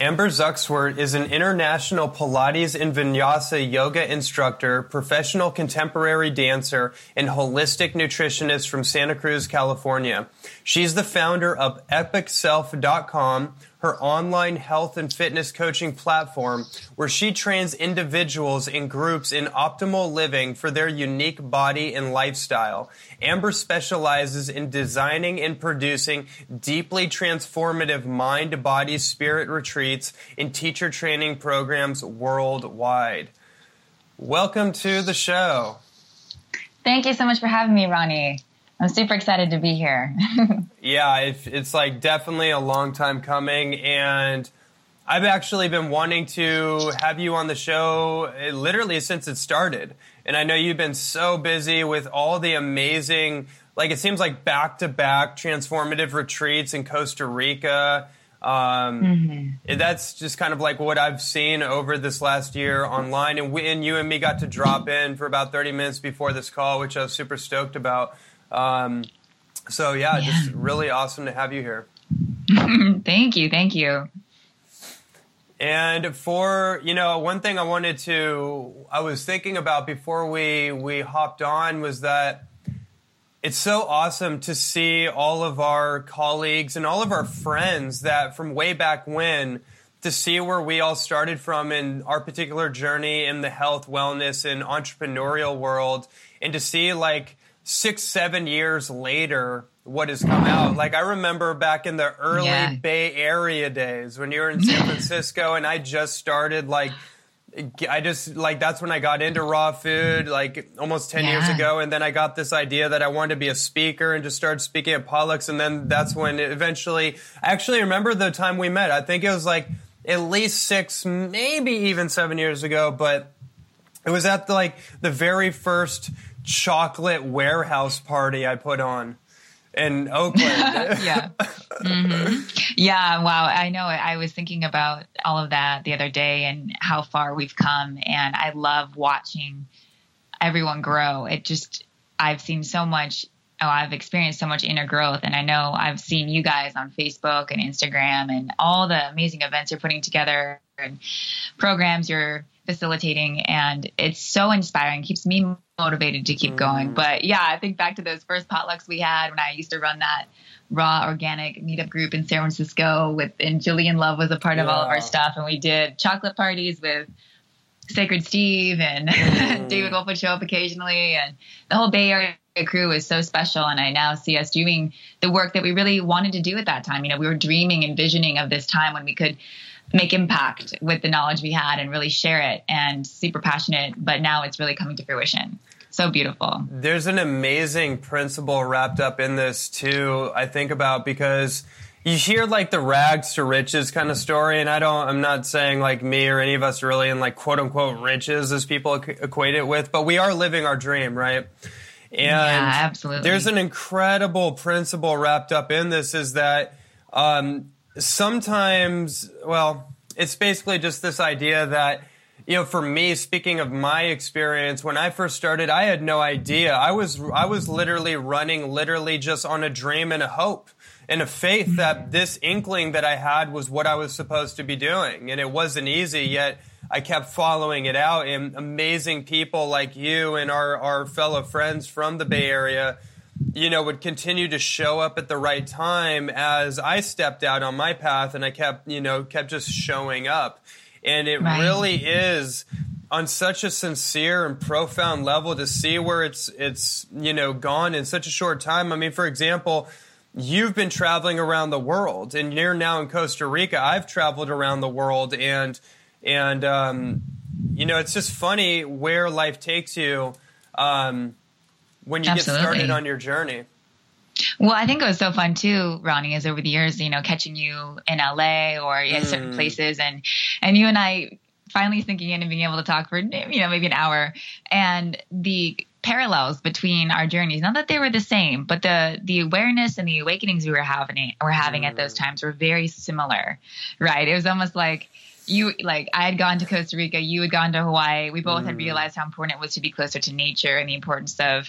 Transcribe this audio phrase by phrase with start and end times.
[0.00, 7.92] Amber Zuckswert is an international Pilates and Vinyasa yoga instructor, professional contemporary dancer, and holistic
[7.92, 10.26] nutritionist from Santa Cruz, California.
[10.64, 16.66] She's the founder of EpicSelf.com, her online health and fitness coaching platform
[16.96, 22.90] where she trains individuals and groups in optimal living for their unique body and lifestyle.
[23.20, 26.26] Amber specializes in designing and producing
[26.60, 33.30] deeply transformative mind, body, spirit retreats and teacher training programs worldwide.
[34.18, 35.78] Welcome to the show.
[36.84, 38.40] Thank you so much for having me, Ronnie.
[38.80, 40.16] I'm super excited to be here.
[40.82, 44.50] yeah, it, it's like definitely a long time coming, and
[45.06, 49.96] I've actually been wanting to have you on the show eh, literally since it started.
[50.24, 54.44] And I know you've been so busy with all the amazing, like it seems like
[54.44, 58.08] back to back transformative retreats in Costa Rica.
[58.40, 59.76] Um, mm-hmm.
[59.76, 63.38] That's just kind of like what I've seen over this last year online.
[63.38, 66.32] And, we, and you and me got to drop in for about 30 minutes before
[66.32, 68.16] this call, which I was super stoked about.
[68.50, 69.04] Um,
[69.68, 71.86] so yeah, yeah, just really awesome to have you here.
[73.04, 74.08] thank you, thank you.
[75.58, 80.72] And for you know, one thing I wanted to, I was thinking about before we
[80.72, 82.44] we hopped on was that
[83.42, 88.36] it's so awesome to see all of our colleagues and all of our friends that
[88.36, 89.60] from way back when
[90.02, 94.50] to see where we all started from in our particular journey in the health, wellness,
[94.50, 96.08] and entrepreneurial world,
[96.40, 100.76] and to see like six, seven years later, what has come out.
[100.76, 102.74] Like I remember back in the early yeah.
[102.74, 106.92] Bay Area days when you were in San Francisco and I just started like
[107.88, 111.30] I just like that's when I got into raw food like almost 10 yeah.
[111.32, 114.14] years ago and then I got this idea that I wanted to be a speaker
[114.14, 118.30] and just started speaking at potlucks and then that's when eventually I actually remember the
[118.30, 118.92] time we met.
[118.92, 119.66] I think it was like
[120.04, 123.32] at least 6 maybe even 7 years ago but
[124.06, 126.10] it was at the, like the very first
[126.44, 129.16] chocolate warehouse party I put on
[129.74, 130.42] in Oakland.
[130.42, 131.30] yeah.
[131.82, 132.72] Mm-hmm.
[132.76, 133.22] Yeah.
[133.22, 133.44] Wow.
[133.44, 133.84] I know.
[133.84, 137.98] I was thinking about all of that the other day and how far we've come.
[138.04, 139.66] And I love watching
[140.40, 141.26] everyone grow.
[141.26, 141.84] It just,
[142.18, 143.26] I've seen so much.
[143.62, 145.20] Oh, I've experienced so much inner growth.
[145.22, 149.42] And I know I've seen you guys on Facebook and Instagram and all the amazing
[149.42, 150.98] events you're putting together and
[151.58, 153.40] programs you're facilitating.
[153.42, 156.90] And it's so inspiring, keeps me motivated to keep going.
[156.90, 156.94] Mm.
[156.94, 159.78] But yeah, I think back to those first potlucks we had when I used to
[159.78, 160.26] run that
[160.70, 164.64] raw organic meetup group in San Francisco with and Julian Love was a part yeah.
[164.64, 167.08] of all of our stuff and we did chocolate parties with
[167.88, 169.68] Sacred Steve and mm.
[169.68, 171.36] David Wolfe would show up occasionally and
[171.68, 172.36] the whole Bay Area
[172.66, 176.00] crew was so special and I now see us doing the work that we really
[176.00, 177.04] wanted to do at that time.
[177.04, 179.38] You know, we were dreaming and visioning of this time when we could
[179.92, 184.20] make impact with the knowledge we had and really share it and super passionate but
[184.20, 185.58] now it's really coming to fruition.
[185.90, 186.64] So beautiful.
[186.70, 191.64] There's an amazing principle wrapped up in this too i think about because
[192.04, 195.44] you hear like the rags to riches kind of story and i don't i'm not
[195.44, 198.94] saying like me or any of us really in like quote unquote riches as people
[198.94, 201.46] equate it with but we are living our dream right?
[202.12, 203.22] And yeah, absolutely.
[203.22, 206.74] there's an incredible principle wrapped up in this is that
[207.12, 212.02] um, sometimes, well, it's basically just this idea that,
[212.46, 216.20] you know, for me, speaking of my experience, when I first started, I had no
[216.20, 216.74] idea.
[216.74, 220.70] I was, I was literally running literally just on a dream and a hope
[221.08, 222.10] and a faith that hmm.
[222.10, 225.30] this inkling that I had was what I was supposed to be doing.
[225.30, 228.26] And it wasn't easy, yet I kept following it out.
[228.26, 232.98] And amazing people like you and our, our fellow friends from the Bay Area
[233.52, 237.62] you know, would continue to show up at the right time as I stepped out
[237.62, 240.64] on my path and I kept, you know, kept just showing up.
[241.02, 241.58] And it right.
[241.58, 242.64] really is
[243.10, 247.94] on such a sincere and profound level to see where it's it's you know gone
[247.94, 248.92] in such a short time.
[248.92, 249.88] I mean, for example,
[250.34, 253.82] you've been traveling around the world, and you're now in Costa Rica.
[253.82, 255.80] I've traveled around the world, and
[256.22, 257.22] and um,
[257.72, 260.34] you know, it's just funny where life takes you.
[260.76, 261.34] Um,
[262.10, 262.62] when you Absolutely.
[262.62, 263.64] get started on your journey.
[264.58, 267.22] Well, I think it was so fun too, Ronnie, is over the years, you know,
[267.22, 269.26] catching you in LA or in mm.
[269.26, 270.24] certain places and
[270.60, 271.38] and you and I
[271.70, 274.34] finally sinking in and being able to talk for you know maybe an hour
[274.72, 279.38] and the parallels between our journeys not that they were the same but the the
[279.38, 281.86] awareness and the awakenings we were having were having mm.
[281.86, 282.18] at those mm.
[282.18, 283.56] times were very similar
[284.00, 285.08] right it was almost like
[285.46, 288.30] you like I had gone to Costa Rica, you had gone to Hawaii.
[288.30, 288.66] We both Mm.
[288.66, 291.68] had realized how important it was to be closer to nature and the importance of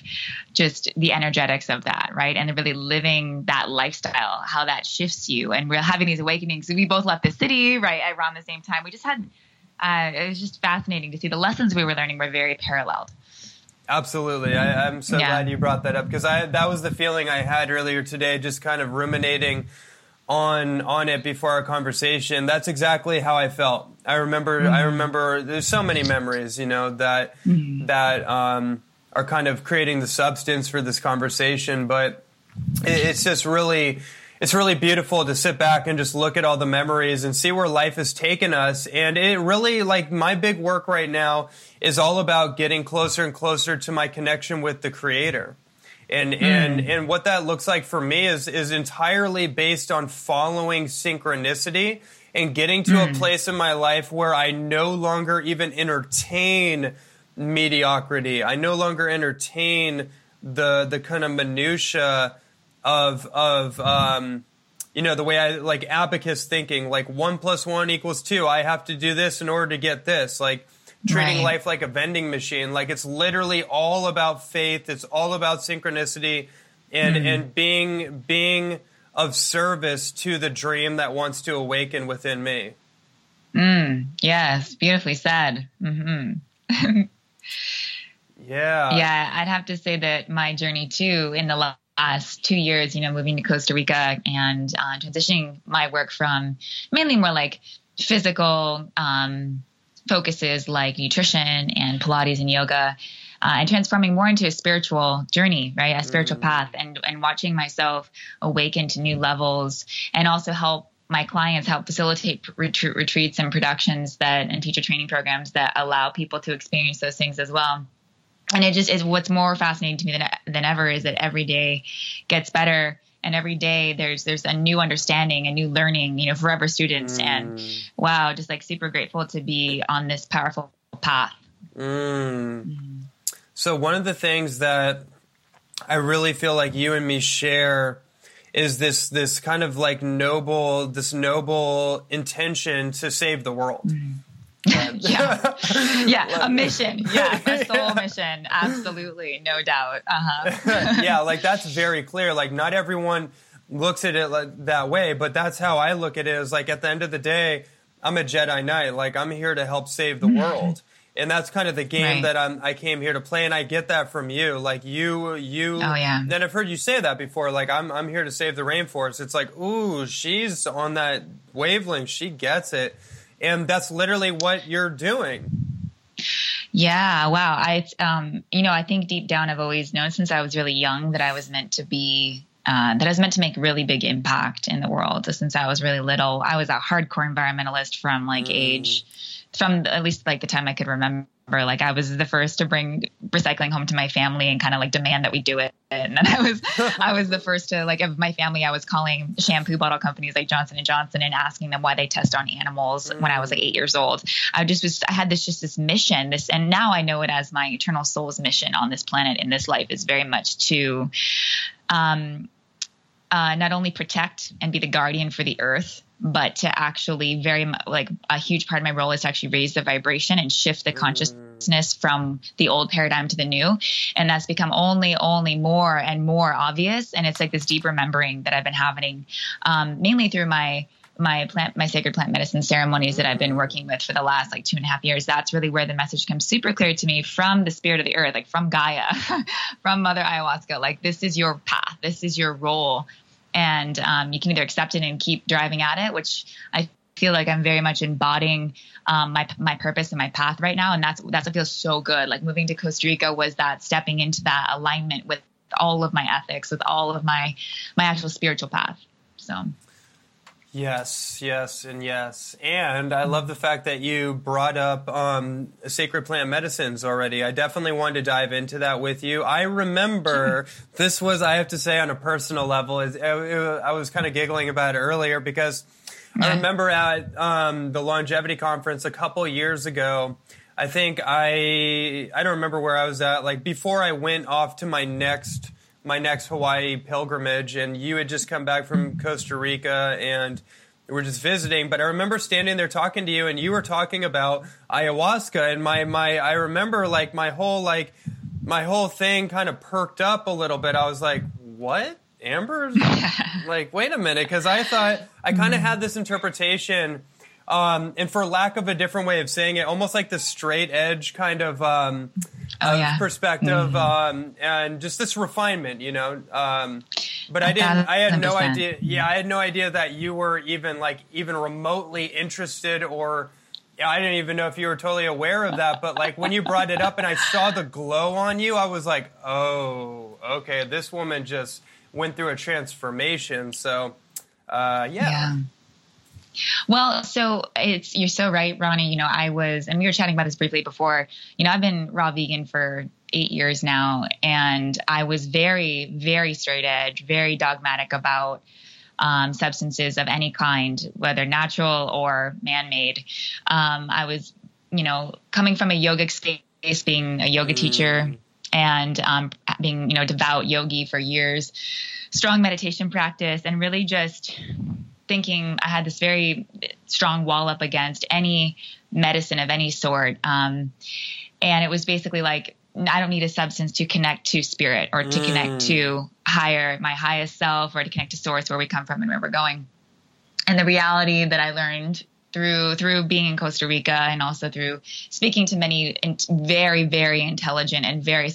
[0.53, 2.35] just the energetics of that, right?
[2.35, 5.53] And really living that lifestyle, how that shifts you.
[5.53, 6.69] And we're having these awakenings.
[6.69, 8.83] We both left the city, right, around the same time.
[8.83, 9.29] We just had
[9.79, 13.09] uh, it was just fascinating to see the lessons we were learning were very paralleled.
[13.89, 14.55] Absolutely.
[14.55, 15.27] I, I'm so Yeah.
[15.27, 18.37] glad you brought that up because I that was the feeling I had earlier today,
[18.37, 19.65] just kind of ruminating
[20.27, 22.45] on on it before our conversation.
[22.45, 23.89] That's exactly how I felt.
[24.05, 29.47] I remember I remember there's so many memories, you know, that that um, are kind
[29.47, 32.25] of creating the substance for this conversation, but
[32.83, 33.99] it, it's just really
[34.41, 37.51] it's really beautiful to sit back and just look at all the memories and see
[37.51, 41.49] where life has taken us and it really like my big work right now
[41.79, 45.55] is all about getting closer and closer to my connection with the creator
[46.11, 50.85] and and and what that looks like for me is is entirely based on following
[50.85, 52.01] synchronicity
[52.33, 56.93] and getting to a place in my life where I no longer even entertain
[57.35, 58.43] mediocrity.
[58.43, 60.09] I no longer entertain
[60.43, 62.35] the the kind of minutia
[62.83, 64.45] of of um,
[64.93, 68.47] you know the way I like abacus thinking, like one plus one equals two.
[68.47, 70.39] I have to do this in order to get this.
[70.39, 70.67] Like
[71.07, 71.43] treating Right.
[71.43, 72.73] life like a vending machine.
[72.73, 74.89] Like it's literally all about faith.
[74.89, 76.47] It's all about synchronicity
[76.91, 78.79] and and being being
[79.13, 82.73] of service to the dream that wants to awaken within me.
[84.21, 85.67] Yes, beautifully said.
[85.81, 86.33] hmm
[88.43, 88.97] Yeah.
[88.97, 93.01] yeah, I'd have to say that my journey too in the last two years, you
[93.01, 96.57] know, moving to Costa Rica and uh, transitioning my work from
[96.91, 97.59] mainly more like
[97.99, 99.63] physical um,
[100.07, 102.97] focuses like nutrition and Pilates and yoga.
[103.43, 105.99] Uh, and transforming more into a spiritual journey, right?
[105.99, 111.23] A spiritual path, and and watching myself awaken to new levels, and also help my
[111.23, 116.39] clients help facilitate retreat, retreats and productions that and teacher training programs that allow people
[116.41, 117.87] to experience those things as well
[118.53, 121.45] and it just is what's more fascinating to me than, than ever is that every
[121.45, 121.83] day
[122.27, 126.35] gets better and every day there's there's a new understanding a new learning you know
[126.35, 127.23] forever students mm.
[127.23, 127.61] and
[127.97, 131.33] wow just like super grateful to be on this powerful path.
[131.75, 132.65] Mm.
[132.65, 132.97] Mm-hmm.
[133.53, 135.03] So one of the things that
[135.87, 138.01] I really feel like you and me share
[138.53, 143.87] is this this kind of like noble this noble intention to save the world.
[143.87, 144.11] Mm-hmm.
[144.95, 145.55] yeah
[146.05, 152.03] yeah a mission yeah a soul mission absolutely no doubt uh-huh yeah, like that's very
[152.03, 152.33] clear.
[152.33, 153.31] Like not everyone
[153.69, 156.35] looks at it like, that way, but that's how I look at it.
[156.35, 157.65] Is like at the end of the day,
[158.03, 158.93] I'm a Jedi Knight.
[158.93, 160.81] Like I'm here to help save the world.
[161.15, 162.21] And that's kind of the game Right.
[162.23, 164.57] that I'm, I came here to play, and I get that from you.
[164.57, 165.75] Like you, you.
[165.75, 166.23] Oh, yeah.
[166.25, 167.51] Then I've heard you say that before.
[167.51, 169.19] Like I'm, I'm here to save the rainforest.
[169.19, 172.07] It's like, ooh, she's on that wavelength.
[172.09, 172.95] She gets it,
[173.41, 175.49] and that's literally what you're doing.
[176.71, 177.55] Yeah, wow.
[177.57, 180.73] I, um, you know, I think deep down I've always known since I was really
[180.73, 183.83] young that I was meant to be, uh, that I was meant to make really
[183.83, 185.25] big impact in the world.
[185.33, 189.05] Since I was really little, I was a hardcore environmentalist from like age,
[189.57, 191.27] from at least like the time I could remember.
[191.49, 194.79] Like I was the first to bring recycling home to my family and kind of
[194.79, 195.73] like demand that we do it.
[195.91, 196.61] And then I was,
[196.99, 198.63] I was the first to like of my family.
[198.63, 202.07] I was calling shampoo bottle companies like Johnson and Johnson and asking them why they
[202.07, 204.23] test on animals when I was like eight years old.
[204.53, 206.29] I just was, I had this just this mission.
[206.29, 209.49] This, and now I know it as my eternal soul's mission on this planet in
[209.49, 211.11] this life is very much to,
[211.89, 212.47] um,
[213.29, 217.65] uh, not only protect and be the guardian for the earth, but to actually very
[217.87, 220.85] like a huge part of my role is to actually raise the vibration and shift
[220.85, 223.77] the consciousness from the old paradigm to the new.
[224.15, 227.13] And that's become only, only more and more obvious.
[227.13, 229.25] And it's like this deep remembering that I've been having,
[229.63, 230.87] um, mainly through my
[231.17, 234.51] my plant my sacred plant medicine ceremonies that I've been working with for the last
[234.51, 237.05] like two and a half years, that's really where the message comes super clear to
[237.05, 239.13] me from the spirit of the earth, like from Gaia,
[239.81, 240.79] from Mother Ayahuasca.
[240.79, 243.07] Like this is your path, this is your role,
[243.53, 247.33] and um, you can either accept it and keep driving at it, which I feel
[247.33, 248.73] like I'm very much embodying
[249.05, 252.01] um, my my purpose and my path right now, and that's that's what feels so
[252.01, 252.29] good.
[252.29, 255.41] Like moving to Costa Rica was that stepping into that alignment with
[255.79, 257.55] all of my ethics, with all of my
[257.97, 258.99] my actual spiritual path.
[259.37, 259.55] So.
[260.73, 262.55] Yes, yes, and yes.
[262.63, 267.43] And I love the fact that you brought up um, sacred plant medicines already.
[267.43, 269.43] I definitely wanted to dive into that with you.
[269.43, 273.91] I remember this was, I have to say, on a personal level, it, it, I
[273.91, 275.83] was kind of giggling about it earlier because
[276.39, 280.37] I remember at um, the longevity conference a couple years ago.
[280.77, 283.43] I think I I don't remember where I was at.
[283.43, 285.70] Like before I went off to my next
[286.03, 290.61] my next Hawaii pilgrimage, and you had just come back from Costa Rica, and
[291.07, 291.89] we're just visiting.
[291.89, 295.83] But I remember standing there talking to you, and you were talking about ayahuasca, and
[295.83, 298.13] my my I remember like my whole like
[298.63, 300.95] my whole thing kind of perked up a little bit.
[300.95, 302.17] I was like, what?
[302.41, 302.97] Amber's
[303.67, 307.23] like, wait a minute, because I thought I kind of had this interpretation,
[307.71, 310.91] um, and for lack of a different way of saying it, almost like the straight
[310.91, 312.29] edge kind of, um,
[312.83, 313.17] Oh, yeah.
[313.17, 313.95] perspective, Mm-hmm.
[313.95, 316.41] um, and just this refinement, you know.
[316.51, 317.03] Um,
[317.49, 318.07] but I didn't.
[318.09, 318.71] I had no 1000%.
[318.71, 318.97] idea.
[319.01, 323.49] Yeah, I had no idea that you were even like even remotely interested or.
[324.03, 326.63] I didn't even know if you were totally aware of that, but like when you
[326.63, 330.85] brought it up and I saw the glow on you, I was like, "Oh, okay,
[330.85, 334.15] this woman just went through a transformation." So,
[334.67, 335.29] uh, yeah.
[335.29, 335.55] Yeah.
[336.87, 339.09] Well, so it's you're so right, Ronnie.
[339.09, 341.27] You know, I was, and we were chatting about this briefly before.
[341.57, 346.53] You know, I've been raw vegan for eight years now, and I was very, very
[346.53, 348.63] straight edge, very dogmatic about
[349.19, 353.23] um, substances of any kind, whether natural or man-made.
[353.67, 354.53] Um, I was,
[354.91, 358.33] you know, coming from a yogic space, being a yoga teacher,
[358.73, 361.71] and um, being, you know, devout yogi for years,
[362.31, 364.59] strong meditation practice, and really just
[365.31, 366.67] thinking I had this very
[367.05, 368.75] strong wall up against any
[369.13, 370.35] medicine of any sort.
[370.43, 370.91] Um,
[371.61, 375.23] and it was basically like, I don't need a substance to connect to spirit or
[375.23, 379.05] to connect to higher, my highest self, or to connect to source where we come
[379.05, 379.87] from and where we're going.
[380.67, 384.99] And the reality that I learned through through being in Costa Rica and also through
[385.29, 388.49] speaking to many in- very very intelligent and very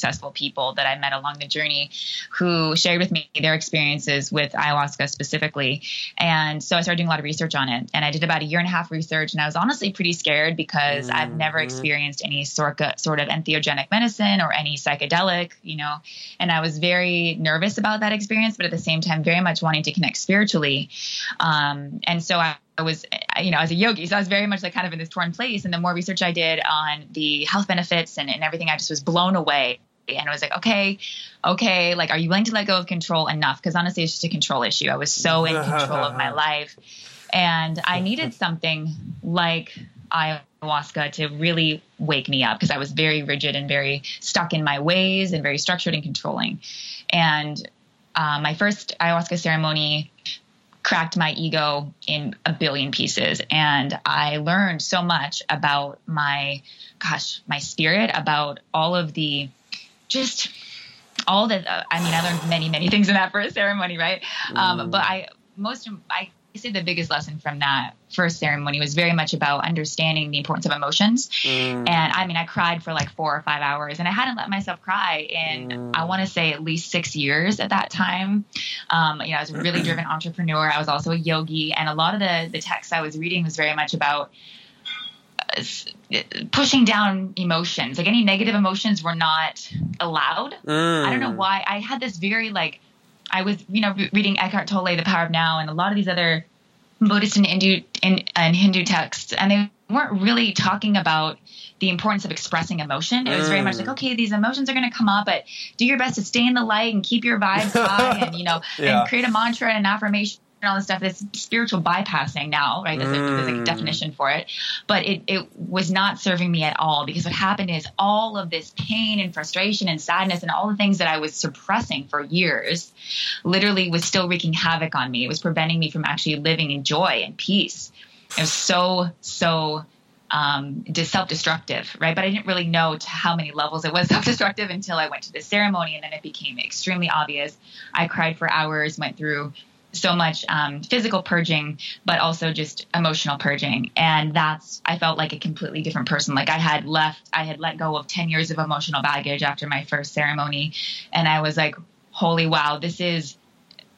[0.00, 1.90] successful people that I met along the journey
[2.30, 5.82] who shared with me their experiences with ayahuasca specifically.
[6.16, 7.90] And so I started doing a lot of research on it.
[7.92, 10.14] And I did about a year and a half research and I was honestly pretty
[10.14, 15.52] scared because I've never experienced any sort of, sort of entheogenic medicine or any psychedelic,
[15.62, 15.96] you know,
[16.38, 19.60] and I was very nervous about that experience, but at the same time, very much
[19.60, 20.88] wanting to connect spiritually.
[21.38, 23.04] Um, and so I, I was,
[23.38, 25.10] you know, as a yogi, so I was very much like kind of in this
[25.10, 25.64] torn place.
[25.64, 28.88] And the more research I did on the health benefits and, and everything, I just
[28.88, 29.80] was blown away.
[30.16, 30.98] And I was like, okay,
[31.44, 33.58] okay, like, are you willing to let go of control enough?
[33.58, 34.88] Because honestly, it's just a control issue.
[34.88, 36.76] I was so in control of my life.
[37.32, 38.88] And I needed something
[39.22, 39.72] like
[40.10, 44.64] ayahuasca to really wake me up because I was very rigid and very stuck in
[44.64, 46.60] my ways and very structured and controlling.
[47.08, 47.68] And
[48.14, 50.10] uh, my first ayahuasca ceremony
[50.82, 56.62] cracked my ego in a billion pieces and i learned so much about my
[56.98, 59.48] gosh my spirit about all of the
[60.10, 60.50] just
[61.26, 64.22] all the uh, i mean i learned many many things in that first ceremony right?
[64.54, 69.12] Um, but i most i say the biggest lesson from that first ceremony was very
[69.12, 71.30] much about understanding the importance of emotions.
[71.44, 74.50] And i mean i cried for like four or five hours and i hadn't let
[74.50, 78.44] myself cry in i want to say at least six years at that time.
[78.90, 80.68] Um, you know i was a really driven entrepreneur.
[80.70, 83.44] I was also a yogi and a lot of the the texts i was reading
[83.44, 84.32] was very much about
[85.56, 85.62] uh,
[86.50, 91.36] pushing down emotions like any negative emotions were not allowed i don't know mm.
[91.36, 92.80] why i had this very like
[93.30, 95.92] I was, you know, re- reading Eckhart Tolle, The Power of Now, and a lot
[95.92, 96.44] of these other
[97.00, 101.38] Buddhist and Hindu and, and Hindu texts, and they weren't really talking about
[101.78, 103.26] the importance of expressing emotion.
[103.26, 103.92] It was very much like, mm.
[103.92, 105.44] okay, these emotions are going to come up, but
[105.78, 108.44] do your best to stay in the light and keep your vibes high, and you
[108.44, 109.00] know, Yeah.
[109.00, 110.40] and create a mantra and an affirmation.
[110.62, 112.98] And all this stuff, this spiritual bypassing now, right?
[112.98, 114.46] There's, a, there's a definition for it,
[114.86, 118.50] but it, it was not serving me at all because what happened is all of
[118.50, 122.22] this pain and frustration and sadness and all the things that I was suppressing for
[122.22, 122.92] years
[123.42, 125.24] literally was still wreaking havoc on me.
[125.24, 127.90] It was preventing me from actually living in joy and peace.
[128.36, 129.86] It was so, so
[130.30, 132.14] um, self-destructive, right?
[132.14, 135.24] But I didn't really know to how many levels it was self-destructive until I went
[135.24, 137.56] to the ceremony, and then it became extremely obvious.
[137.94, 139.52] I cried for hours, went through
[139.92, 145.32] so much um, physical purging, but also just emotional purging, and that's I felt like
[145.32, 146.34] a completely different person.
[146.34, 149.66] Like I had left, I had let go of ten years of emotional baggage after
[149.66, 150.72] my first ceremony,
[151.12, 151.76] and I was like,
[152.10, 153.36] holy wow, this is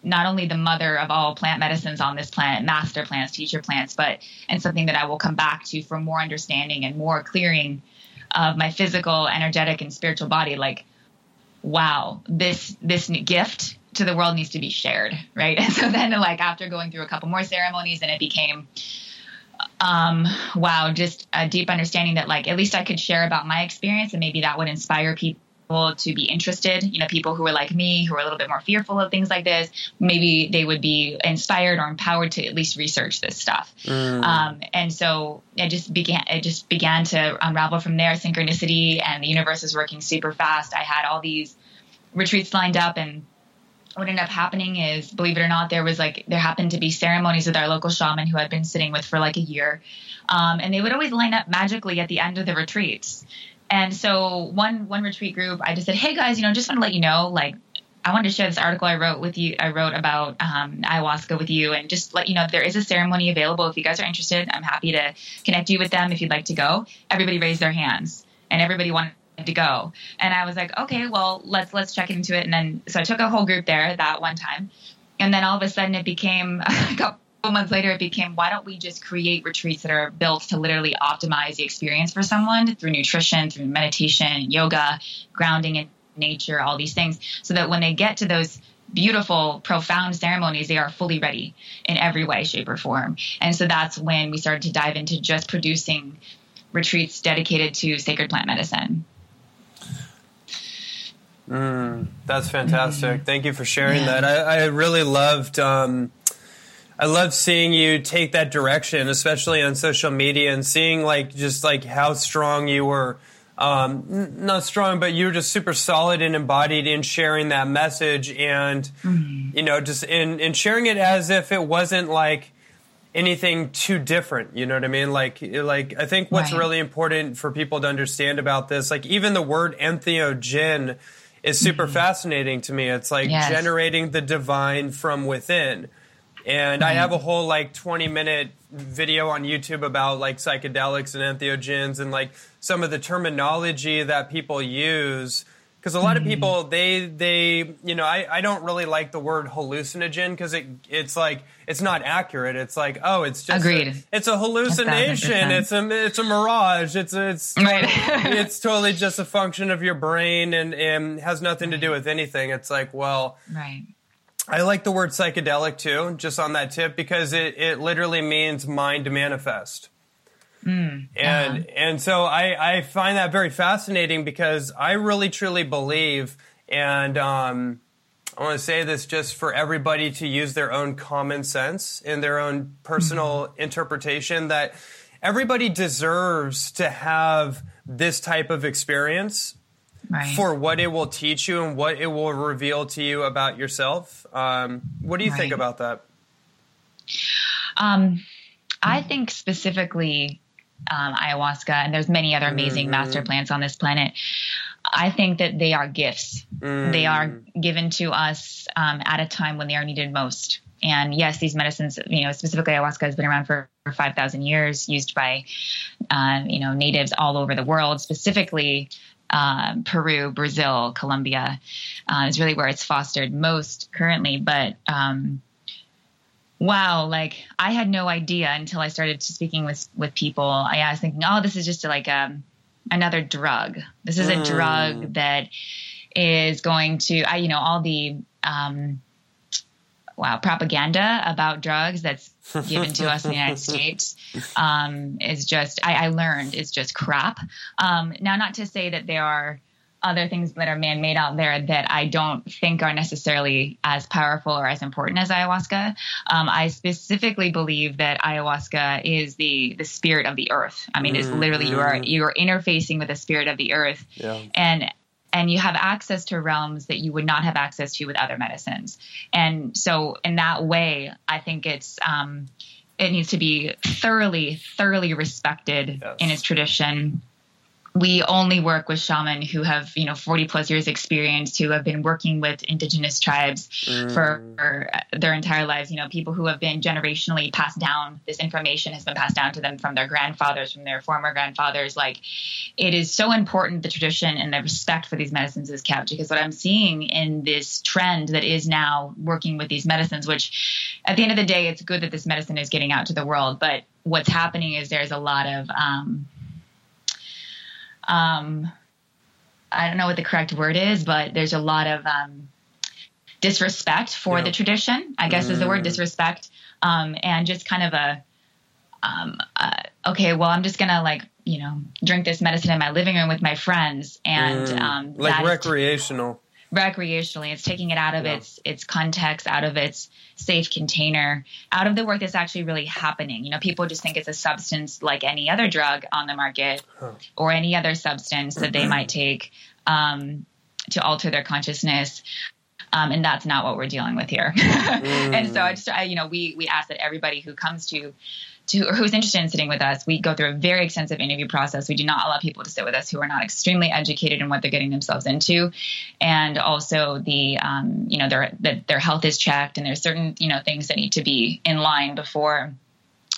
[0.02, 3.94] not only the mother of all plant medicines on this planet, master plants, teacher plants,
[3.94, 7.82] but and something that I will come back to for more understanding and more clearing
[8.34, 10.56] of my physical, energetic, and spiritual body.
[10.56, 10.84] Like,
[11.62, 15.58] wow, this this gift to the world needs to be shared, right?
[15.62, 18.68] And so then, like after going through a couple more ceremonies, and it became
[19.80, 23.62] um wow just a deep understanding that like at least i could share about my
[23.62, 25.38] experience and maybe that would inspire people
[25.96, 26.82] to be interested.
[26.82, 29.10] You know people who are like me who are a little bit more fearful of
[29.10, 33.36] things like this maybe they would be inspired or empowered to at least research this
[33.36, 33.72] stuff.
[34.22, 38.12] Um, and so it just began it just began to unravel from there.
[38.12, 40.74] Synchronicity and the universe is working super fast.
[40.74, 41.56] I had all these
[42.14, 43.24] retreats lined up and
[43.94, 46.78] what ended up happening is, believe it or not, there was like there happened to
[46.78, 49.82] be ceremonies with our local shaman who I'd been sitting with for like a year,
[50.28, 53.24] um, and they would always line up magically at the end of the retreats.
[53.70, 56.78] And so one one retreat group, I just said, "Hey guys, you know, just want
[56.78, 57.54] to let you know, like,
[58.04, 59.56] I wanted to share this article I wrote with you.
[59.58, 62.82] I wrote about um, ayahuasca with you, and just let you know there is a
[62.82, 63.66] ceremony available.
[63.68, 66.46] If you guys are interested, I'm happy to connect you with them if you'd like
[66.46, 69.12] to go." Everybody raised their hands, and everybody wanted
[69.44, 69.92] to go.
[70.18, 72.44] And I was like, okay, well, let's let's check into it.
[72.44, 74.70] And then so I took a whole group there that one time,
[75.18, 77.18] and then all of a sudden it became a couple
[77.50, 80.94] months later it became why don't we just create retreats that are built to literally
[81.00, 85.00] optimize the experience for someone through nutrition, through meditation, yoga,
[85.32, 88.60] grounding in nature, all these things, so that when they get to those
[88.92, 93.16] beautiful, profound ceremonies, they are fully ready in every way, shape, or form.
[93.40, 96.18] And so that's when we started to dive into just producing
[96.72, 99.04] retreats dedicated to sacred plant medicine.
[101.48, 103.22] Mm, that's fantastic.
[103.22, 103.24] Mm.
[103.24, 104.24] Thank you for sharing that.
[104.24, 105.58] I, I, really loved.
[105.58, 106.12] Um,
[106.98, 111.64] I loved seeing you take that direction, especially on social media, and seeing like just
[111.64, 113.18] like how strong you were.
[113.58, 117.68] Um, n- not strong, but you were just super solid and embodied in sharing that
[117.68, 119.54] message, and mm.
[119.54, 122.52] you know, just in in sharing it as if it wasn't like
[123.14, 124.56] anything too different.
[124.56, 125.12] You know what I mean?
[125.12, 126.58] Like, like I think what's right.
[126.58, 130.98] really important for people to understand about this, like even the word entheogen
[131.42, 131.92] is super mm-hmm.
[131.92, 132.88] fascinating to me.
[132.88, 133.50] It's like yes.
[133.50, 135.88] generating the divine from within.
[136.46, 136.88] And mm-hmm.
[136.90, 142.00] I have a whole like 20 minute video on YouTube about like psychedelics and entheogens
[142.00, 145.44] and like some of the terminology that people use
[145.82, 146.30] because a lot of mm-hmm.
[146.30, 150.66] people they they you know I, I don't really like the word hallucinogen because it
[150.88, 155.50] it's like it's not accurate it's like oh it's just agreed a, it's a hallucination
[155.50, 157.84] it's a it's a mirage it's it's right.
[158.32, 161.80] it's totally just a function of your brain and, and has nothing right.
[161.80, 163.82] to do with anything it's like well right
[164.48, 168.66] I like the word psychedelic too, just on that tip, because it, it literally means
[168.66, 169.88] mind manifest.
[170.64, 171.72] Mm, and uh-huh.
[171.74, 176.36] and so I, I find that very fascinating because I really truly believe,
[176.68, 177.80] and um,
[178.36, 182.20] I want to say this just for everybody to use their own common sense in
[182.20, 183.60] their own personal mm-hmm.
[183.60, 184.74] interpretation that
[185.22, 189.56] everybody deserves to have this type of experience
[190.08, 190.34] right.
[190.34, 194.26] for what it will teach you and what it will reveal to you about yourself.
[194.32, 195.40] Um, what do you right.
[195.40, 196.04] think about that?
[197.76, 198.22] Um,
[198.82, 200.40] I think specifically
[200.90, 202.92] um, ayahuasca, and there's many other amazing mm-hmm.
[202.92, 204.12] master plants on this planet.
[204.84, 206.44] I think that they are gifts.
[206.58, 206.92] Mm.
[206.92, 210.60] They are given to us um, at a time when they are needed most.
[210.82, 214.88] And yes, these medicines, you know, specifically ayahuasca has been around for, for 5,000 years,
[214.88, 215.44] used by,
[216.10, 218.88] uh, you know, natives all over the world, specifically
[219.30, 221.60] uh, Peru, Brazil, Colombia
[222.08, 224.36] uh, is really where it's fostered most currently.
[224.36, 225.40] But um,
[226.62, 230.44] wow, like I had no idea until I started speaking with with people.
[230.44, 232.44] I was thinking, oh, this is just like a, um,
[232.88, 233.80] another drug.
[234.04, 234.46] This is a mm.
[234.46, 235.48] drug that
[236.14, 239.02] is going to, I, you know, all the um,
[240.16, 242.30] wow propaganda about drugs that's
[242.68, 244.14] given to us in the United States
[244.54, 247.40] um, is just I, I, learned is just crap.
[247.76, 249.60] Um, now, not to say that there are
[250.02, 254.52] other things that are man-made out there that I don't think are necessarily as powerful
[254.52, 255.94] or as important as ayahuasca.
[256.30, 260.88] Um, I specifically believe that ayahuasca is the the spirit of the earth.
[260.94, 261.20] I mean, mm-hmm.
[261.20, 264.40] it's literally you are you are interfacing with the spirit of the earth, yeah.
[264.54, 264.92] and
[265.32, 268.36] and you have access to realms that you would not have access to with other
[268.36, 268.98] medicines.
[269.32, 272.48] And so, in that way, I think it's um,
[272.98, 276.16] it needs to be thoroughly, thoroughly respected yes.
[276.18, 277.22] in its tradition
[277.94, 281.84] we only work with shaman who have you know 40 plus years experience who have
[281.84, 284.12] been working with indigenous tribes mm.
[284.12, 285.90] for, for, their entire lives.
[285.90, 288.20] You know people who have been generationally passed down.
[288.26, 291.96] This information has been passed down to them from their grandfathers from their former grandfathers.
[291.96, 292.18] Like
[292.76, 296.30] it is so important the tradition and the respect for these medicines is kept because
[296.30, 301.16] what i'm seeing in this trend that is now working with these medicines which at
[301.16, 303.26] the end of the day it's good that this medicine is getting out to the
[303.26, 306.26] world but what's happening is there's a lot of um,
[308.06, 308.70] um,
[309.70, 312.48] I don't know what the correct word is, but there's a lot of um,
[313.40, 314.44] disrespect for yeah.
[314.44, 315.14] the tradition.
[315.18, 315.50] I guess mm.
[315.50, 315.84] is the word mm.
[315.84, 316.50] disrespect,
[316.82, 318.24] um, and just kind of a
[319.02, 322.90] um, uh, okay, well, I'm just gonna like you know drink this medicine in my
[322.90, 324.80] living room with my friends, and mm.
[324.80, 326.40] um, like recreational
[326.72, 327.52] recreationally.
[327.52, 328.36] It's taking it out of yeah.
[328.36, 332.86] its its context, out of its safe container, out of the work that's actually really
[332.86, 333.44] happening.
[333.44, 336.82] You know, people just think it's a substance like any other drug on the market
[336.98, 337.12] huh.
[337.36, 339.52] or any other substance that they might take
[339.86, 340.46] um,
[340.90, 342.22] to alter their consciousness.
[342.94, 344.52] Um, and that's not what we're dealing with here.
[344.54, 345.02] mm.
[345.34, 348.12] And so I just, I, you know, we, we ask that everybody who comes to,
[348.68, 351.48] to, or who's interested in sitting with us, we go through a very extensive interview
[351.48, 351.88] process.
[351.88, 354.48] We do not allow people to sit with us who are not extremely educated in
[354.48, 355.72] what they're getting themselves into,
[356.20, 360.48] and also the um, you know their their health is checked, and there's certain you
[360.48, 362.74] know things that need to be in line before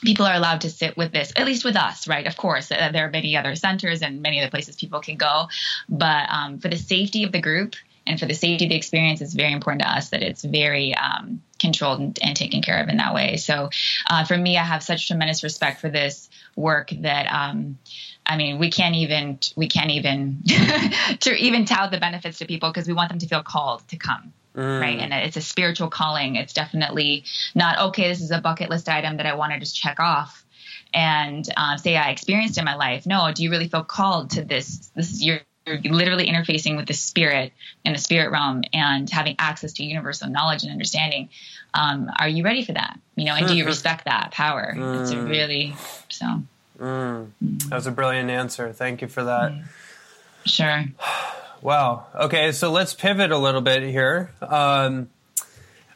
[0.03, 2.27] people are allowed to sit with this, at least with us, right?
[2.27, 5.49] Of course, uh, there are many other centers and many other places people can go,
[5.89, 7.75] but um, for the safety of the group
[8.07, 10.95] and for the safety of the experience, it's very important to us that it's very
[10.95, 13.37] um, controlled and, and, taken care of in that way.
[13.37, 13.71] So,
[14.11, 17.27] uh, for me, I have such tremendous respect for this work that.
[17.27, 17.79] Um,
[18.27, 20.43] I mean, we can't even we can't even
[21.21, 23.97] to even tout the benefits to people because we want them to feel called to
[23.97, 24.33] come.
[24.57, 24.81] Mm.
[24.81, 24.99] Right.
[24.99, 26.37] And it's a spiritual calling.
[26.37, 27.25] It's definitely
[27.55, 30.45] not, okay, this is a bucket list item that I want to just check off
[30.93, 33.05] and uh, say I experienced in my life.
[33.05, 34.91] No, do you really feel called to this?
[34.95, 37.53] This is your you're literally interfacing with the spirit
[37.85, 41.29] in the spirit realm and having access to universal knowledge and understanding.
[41.73, 42.99] Um, are you ready for that?
[43.17, 44.75] You know, and do you respect that power?
[44.77, 45.03] Mm.
[45.03, 45.75] It's really
[46.09, 46.43] so.
[46.79, 47.31] Mm.
[47.69, 48.73] That was a brilliant answer.
[48.73, 49.53] Thank you for that.
[50.45, 50.85] Sure.
[51.63, 52.09] Wow.
[52.15, 54.31] Okay, so let's pivot a little bit here.
[54.43, 55.09] Um,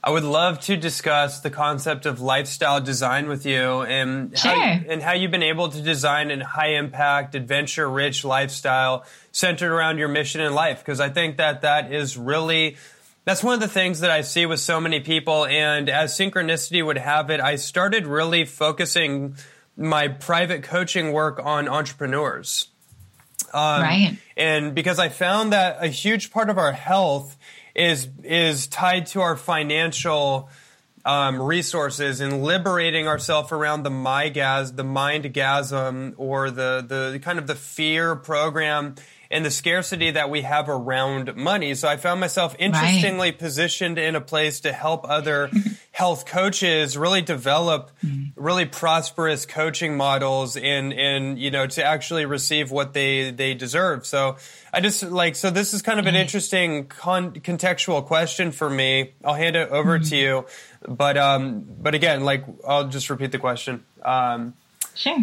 [0.08, 4.50] I would love to discuss the concept of lifestyle design with you and sure.
[4.50, 9.70] how, and how you've been able to design a high impact, adventure rich lifestyle centered
[9.70, 10.78] around your mission in life.
[10.78, 12.78] Because I think that that is really
[13.26, 15.44] that's one of the things that I see with so many people.
[15.44, 19.36] And as synchronicity would have it, I started really focusing
[19.76, 22.68] my private coaching work on entrepreneurs.
[23.52, 24.18] Um, right.
[24.38, 27.36] And because I found that a huge part of our health
[27.78, 30.50] is is tied to our financial
[31.04, 37.20] um, resources and liberating ourselves around the my gas, the mind gasm, or the the
[37.22, 38.96] kind of the fear program
[39.30, 41.74] and the scarcity that we have around money.
[41.74, 43.38] So I found myself interestingly right.
[43.38, 45.50] positioned in a place to help other
[45.92, 48.40] health coaches really develop mm-hmm.
[48.42, 54.06] really prosperous coaching models and and you know to actually receive what they they deserve.
[54.06, 54.36] So
[54.72, 56.22] I just like so this is kind of an mm-hmm.
[56.22, 59.12] interesting con- contextual question for me.
[59.24, 60.08] I'll hand it over mm-hmm.
[60.08, 60.46] to you,
[60.86, 63.84] but um but again like I'll just repeat the question.
[64.02, 64.54] Um,
[64.94, 65.18] sure.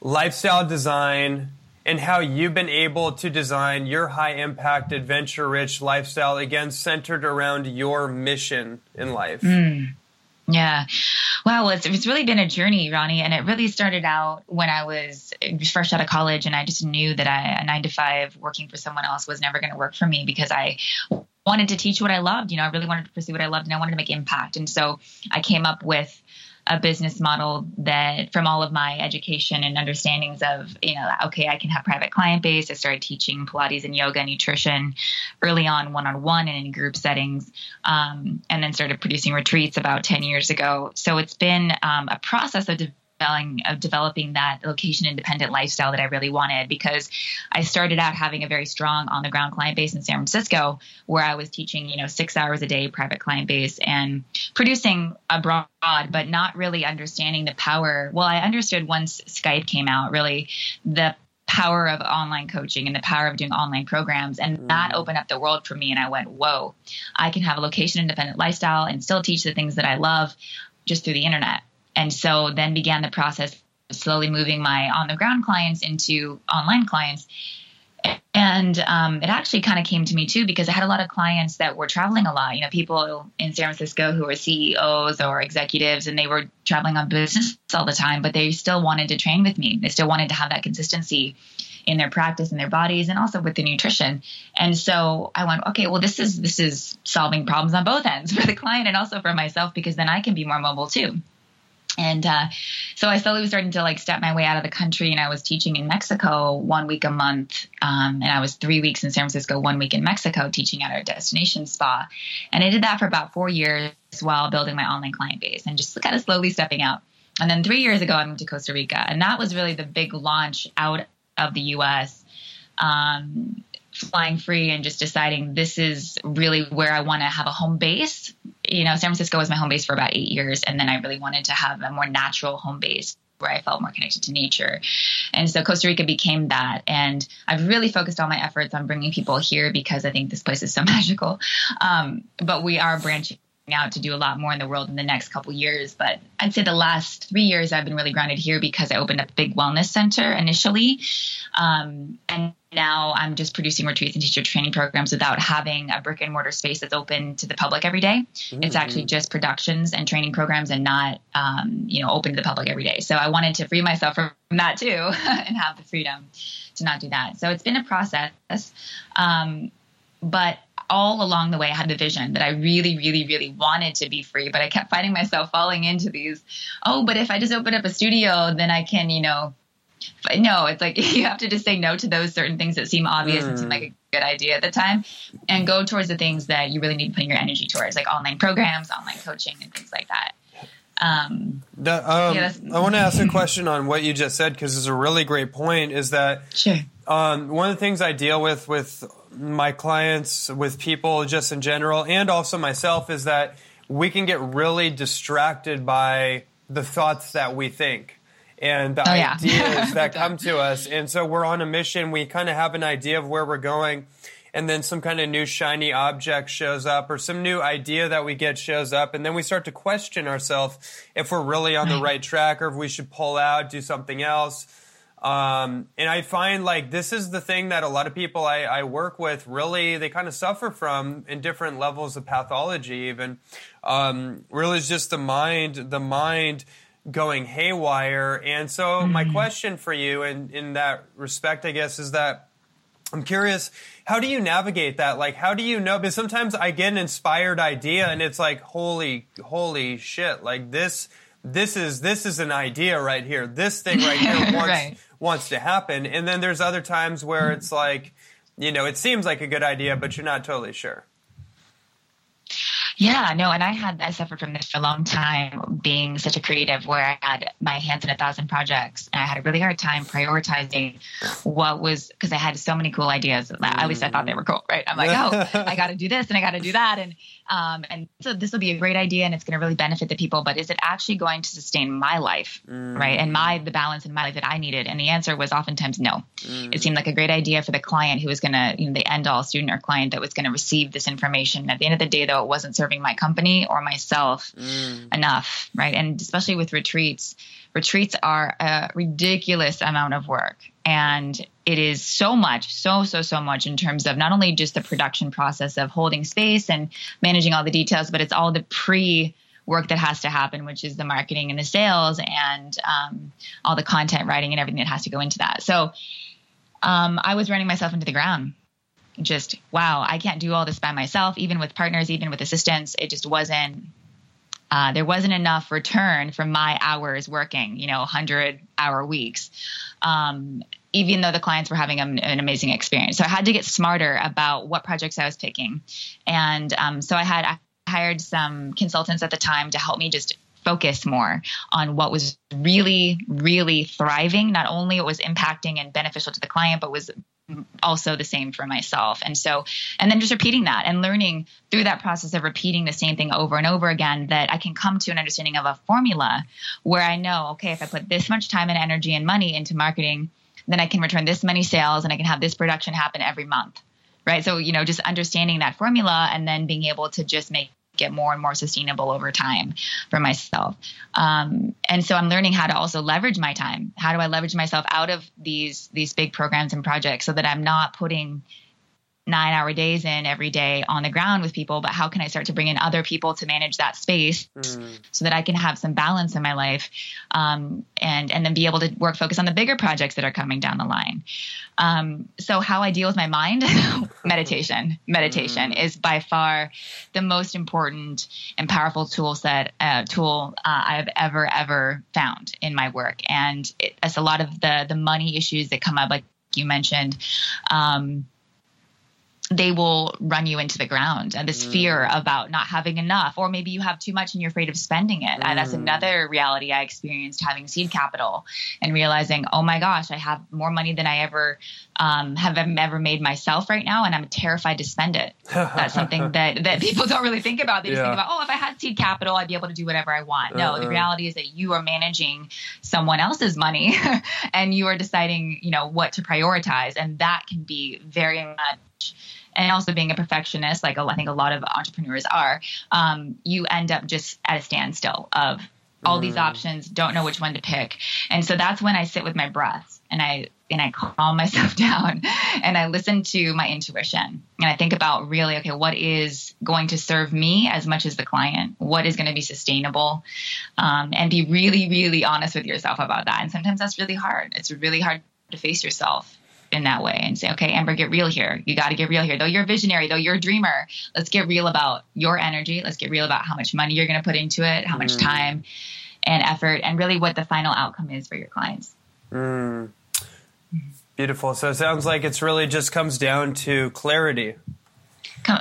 [0.00, 1.52] Lifestyle design
[1.88, 7.24] and how you've been able to design your high impact, adventure rich lifestyle, again, centered
[7.24, 9.40] around your mission in life.
[9.40, 9.94] Mm.
[10.46, 10.84] Yeah.
[11.46, 11.68] Wow.
[11.68, 13.22] It's, it's really been a journey, Ronnie.
[13.22, 15.32] And it really started out when I was
[15.72, 18.68] fresh out of college and I just knew that I, a nine to five working
[18.68, 20.76] for someone else was never going to work for me because I
[21.46, 22.50] wanted to teach what I loved.
[22.50, 24.10] You know, I really wanted to pursue what I loved and I wanted to make
[24.10, 24.56] impact.
[24.58, 26.22] And so I came up with
[26.68, 31.48] a business model that from all of my education and understandings of you know okay
[31.48, 32.70] i can have private client base.
[32.70, 34.94] I started teaching pilates and yoga and nutrition
[35.42, 37.50] early on one-on-one and in group settings
[37.84, 40.92] um, and then started producing retreats about 10 years ago.
[40.94, 46.00] So it's been um, a process of de- of developing that location independent lifestyle that
[46.00, 47.10] I really wanted because
[47.50, 50.78] I started out having a very strong on the ground client base in San Francisco
[51.06, 54.22] where I was teaching, you know, six hours a day private client base and
[54.54, 58.10] producing abroad, but not really understanding the power.
[58.12, 60.48] Well, I understood once Skype came out, really
[60.84, 61.16] the
[61.48, 64.38] power of online coaching and the power of doing online programs.
[64.38, 64.68] And mm.
[64.68, 65.90] that opened up the world for me.
[65.90, 66.74] And I went, whoa,
[67.16, 70.36] I can have a location independent lifestyle and still teach the things that I love
[70.84, 71.62] just through the internet.
[71.98, 76.38] And so then began the process of slowly moving my on the ground clients into
[76.48, 77.26] online clients.
[78.32, 81.00] And um, it actually kind of came to me too because I had a lot
[81.00, 82.54] of clients that were traveling a lot.
[82.54, 86.96] You know, people in San Francisco who were CEOs or executives, and they were traveling
[86.96, 89.80] on business all the time, but they still wanted to train with me.
[89.82, 91.34] They still wanted to have that consistency
[91.84, 94.22] in their practice in their bodies and also with the nutrition.
[94.56, 98.32] And so I went, okay, well this is this is solving problems on both ends
[98.36, 101.20] for the client and also for myself because then I can be more mobile too.
[101.98, 102.46] And uh,
[102.94, 105.20] so I slowly was starting to like step my way out of the country, and
[105.20, 109.02] I was teaching in Mexico one week a month, um, and I was three weeks
[109.02, 112.08] in San Francisco, one week in Mexico, teaching at our destination spa,
[112.52, 115.76] and I did that for about four years while building my online client base and
[115.76, 117.02] just kind of slowly stepping out.
[117.40, 119.84] And then three years ago, I moved to Costa Rica, and that was really the
[119.84, 121.04] big launch out
[121.36, 122.24] of the U.S.
[122.78, 123.64] Um,
[123.98, 127.78] flying free and just deciding this is really where I want to have a home
[127.78, 128.34] base.
[128.68, 131.00] You know, San Francisco was my home base for about eight years, and then I
[131.00, 134.32] really wanted to have a more natural home base where I felt more connected to
[134.32, 134.80] nature.
[135.32, 136.82] And so Costa Rica became that.
[136.86, 140.42] And I've really focused all my efforts on bringing people here because I think this
[140.42, 141.38] place is so magical.
[141.80, 143.38] Um, but we are branching
[143.72, 145.94] out to do a lot more in the world in the next couple years.
[145.94, 149.20] But I'd say the last three years I've been really grounded here because I opened
[149.20, 151.00] up a big wellness center initially.
[151.56, 156.20] Um, and now I'm just producing retreats and teacher training programs without having a brick
[156.20, 158.26] and mortar space that's open to the public every day.
[158.34, 158.62] Mm-hmm.
[158.62, 162.42] It's actually just productions and training programs and not, um, you know, open to the
[162.42, 163.00] public every day.
[163.00, 166.26] So I wanted to free myself from that too and have the freedom
[166.76, 167.38] to not do that.
[167.38, 168.32] So it's been a process.
[169.16, 169.70] Um,
[170.22, 170.58] but
[170.90, 174.08] all along the way, I had the vision that I really, really, really wanted to
[174.08, 176.42] be free, but I kept finding myself falling into these,
[176.84, 179.54] oh, but if I just open up a studio, then I can, you know,
[180.36, 183.06] no, it's like you have to just say no to those certain things that seem
[183.06, 183.48] obvious mm.
[183.48, 185.04] and seem like a good idea at the time
[185.48, 188.06] and go towards the things that you really need to put your energy towards, like
[188.06, 190.32] online programs, online coaching, and things like that.
[191.00, 194.52] Um, that, um, yeah, I want to ask a question on what you just said
[194.52, 195.92] because it's a really great point.
[195.92, 196.76] Is that sure?
[197.06, 199.04] Um, one of the things I deal with with
[199.36, 203.56] my clients, with people just in general, and also myself, is that
[203.88, 208.18] we can get really distracted by the thoughts that we think
[208.58, 209.90] and the oh, ideas yeah.
[209.94, 210.86] that come to us.
[210.86, 212.10] And so we're on a mission.
[212.10, 214.06] We kind of have an idea of where we're going.
[214.54, 218.24] And then some kind of new shiny object shows up or some new idea that
[218.24, 219.14] we get shows up.
[219.14, 220.78] And then we start to question ourselves
[221.14, 224.22] if we're really on the right track or if we should pull out, do something
[224.22, 224.66] else.
[225.20, 228.60] Um, and I find like this is the thing that a lot of people I,
[228.60, 233.08] I work with really they kind of suffer from in different levels of pathology.
[233.08, 233.38] Even
[233.82, 236.64] um, really, is just the mind, the mind
[237.10, 238.40] going haywire.
[238.44, 239.12] And so, mm-hmm.
[239.12, 242.48] my question for you, in in that respect, I guess, is that
[243.12, 243.72] I'm curious,
[244.04, 245.18] how do you navigate that?
[245.18, 245.98] Like, how do you know?
[245.98, 250.44] Because sometimes I get an inspired idea, and it's like, holy, holy shit!
[250.44, 251.08] Like this
[251.44, 253.46] this is this is an idea right here.
[253.46, 254.96] This thing right here wants right.
[255.20, 256.06] Wants to happen.
[256.06, 258.14] And then there's other times where it's like,
[258.56, 261.06] you know, it seems like a good idea, but you're not totally sure.
[262.98, 266.36] Yeah, no, and I had I suffered from this for a long time, being such
[266.36, 269.42] a creative, where I had my hands in a thousand projects, and I had a
[269.42, 270.98] really hard time prioritizing
[271.44, 273.48] what was because I had so many cool ideas.
[273.48, 274.82] That at least I thought they were cool, right?
[274.84, 277.14] I'm like, oh, I got to do this and I got to do that, and
[277.48, 280.08] um, and so this will be a great idea, and it's going to really benefit
[280.08, 280.42] the people.
[280.42, 282.98] But is it actually going to sustain my life, mm.
[282.98, 283.20] right?
[283.20, 284.88] And my the balance in my life that I needed?
[284.88, 286.24] And the answer was oftentimes no.
[286.38, 286.74] Mm.
[286.74, 288.92] It seemed like a great idea for the client who was going to, you know,
[288.92, 291.70] the end all student or client that was going to receive this information.
[291.70, 294.52] At the end of the day, though, it wasn't serving serving my company or myself
[294.56, 295.14] mm.
[295.14, 295.94] enough, right?
[295.94, 297.36] And especially with retreats,
[297.74, 300.56] retreats are a ridiculous amount of work.
[300.84, 304.74] And it is so much, so, so, so much in terms of not only just
[304.74, 306.88] the production process of holding space and
[307.22, 309.34] managing all the details, but it's all the pre
[309.66, 313.76] work that has to happen, which is the marketing and the sales and um, all
[313.76, 315.62] the content writing and everything that has to go into that.
[315.62, 315.92] So
[316.82, 318.54] um, I was running myself into the ground
[319.22, 322.96] just wow i can't do all this by myself even with partners even with assistants.
[322.98, 323.86] It just wasn't
[324.70, 329.50] uh, there wasn't enough return from my hours working you know 100 hour weeks.
[330.02, 333.18] Um, even though the clients were having an, an, amazing experience.
[333.18, 335.82] So i had to get smarter about what projects i was picking.
[336.26, 340.10] And um, so i had I hired some consultants at the time to help me
[340.10, 340.36] just
[340.68, 346.32] focus more on what was really really thriving not only it was impacting and beneficial
[346.32, 347.10] to the client but was
[347.82, 349.20] also the same for myself.
[349.24, 349.64] And so,
[349.98, 353.32] and then just repeating that and learning through that process of repeating the same thing
[353.32, 356.44] over and over again that I can come to an understanding of a formula
[356.82, 359.76] where I know, okay, if I put this much time and energy and money into
[359.76, 360.30] marketing,
[360.66, 363.44] then I can return this many sales and I can have this production happen every
[363.44, 363.80] month.
[364.26, 364.44] Right.
[364.44, 368.12] So, you know, just understanding that formula and then being able to just make get
[368.12, 369.74] more and more sustainable over time
[370.10, 370.76] for myself.
[371.14, 373.92] Um, and so I'm learning how to also leverage my time.
[373.96, 377.46] How do I leverage myself out of these these big programs and projects so that
[377.46, 378.42] I'm not putting
[379.28, 382.28] nine hour days in every day on the ground with people, but how can I
[382.28, 384.98] start to bring in other people to manage that space mm.
[385.12, 386.90] so that I can have some balance in my life
[387.30, 390.32] um, and and then be able to work focus on the bigger projects that are
[390.32, 391.24] coming down the line.
[391.76, 393.64] Um, so how I deal with my mind,
[394.24, 394.98] meditation.
[395.06, 395.84] Meditation mm.
[395.84, 396.72] is by far
[397.12, 402.74] the most important and powerful tool set uh, tool uh, I've ever ever found in
[402.74, 406.08] my work, and it, it's a lot of the the money issues that come up,
[406.08, 407.18] like you mentioned.
[407.70, 408.26] Um,
[409.50, 411.72] they will run you into the ground and this mm.
[411.72, 414.76] fear about not having enough or maybe you have too much and you're afraid of
[414.76, 415.42] spending it mm.
[415.42, 415.78] and that's mm.
[415.78, 418.44] another reality i experienced having seed capital
[418.82, 421.58] and realizing oh my gosh i have more money than i ever
[422.00, 426.32] um, have ever made myself right now and i'm terrified to spend it that's something
[426.32, 428.04] that that people don't really think about they just yeah.
[428.04, 430.22] think about oh if i had seed capital i'd be able to do whatever i
[430.22, 430.80] want no uh-huh.
[430.80, 432.50] the reality is that you are managing
[432.82, 433.96] someone else's money
[434.52, 438.78] and you are deciding you know what to prioritize and that can be very much
[439.58, 442.60] and also being a perfectionist, like I think a lot of entrepreneurs are,
[442.92, 445.60] um, you end up just at a standstill of
[446.04, 446.22] all mm.
[446.22, 447.96] these options, don't know which one to pick.
[448.30, 451.74] And so that's when I sit with my breath and I and I calm myself
[451.74, 452.22] down
[452.62, 454.44] and I listen to my intuition.
[454.60, 458.16] And I think about really okay what is going to serve me as much as
[458.16, 458.76] the client?
[458.78, 460.22] What is going to be sustainable?
[460.76, 463.40] Um, and be really really honest with yourself about that.
[463.42, 464.52] And sometimes that's really hard.
[464.54, 466.37] It's really hard to face yourself
[466.70, 469.22] in that way and say okay Amber get real here you got to get real
[469.22, 472.82] here though you're a visionary though you're a dreamer let's get real about your energy
[472.84, 475.14] let's get real about how much money you're going to put into it how much
[475.14, 475.20] mm.
[475.20, 475.64] time
[476.24, 478.94] and effort and really what the final outcome is for your clients
[479.32, 479.88] mm.
[481.18, 481.52] Beautiful.
[481.54, 484.54] So it sounds like it's really just comes down to clarity.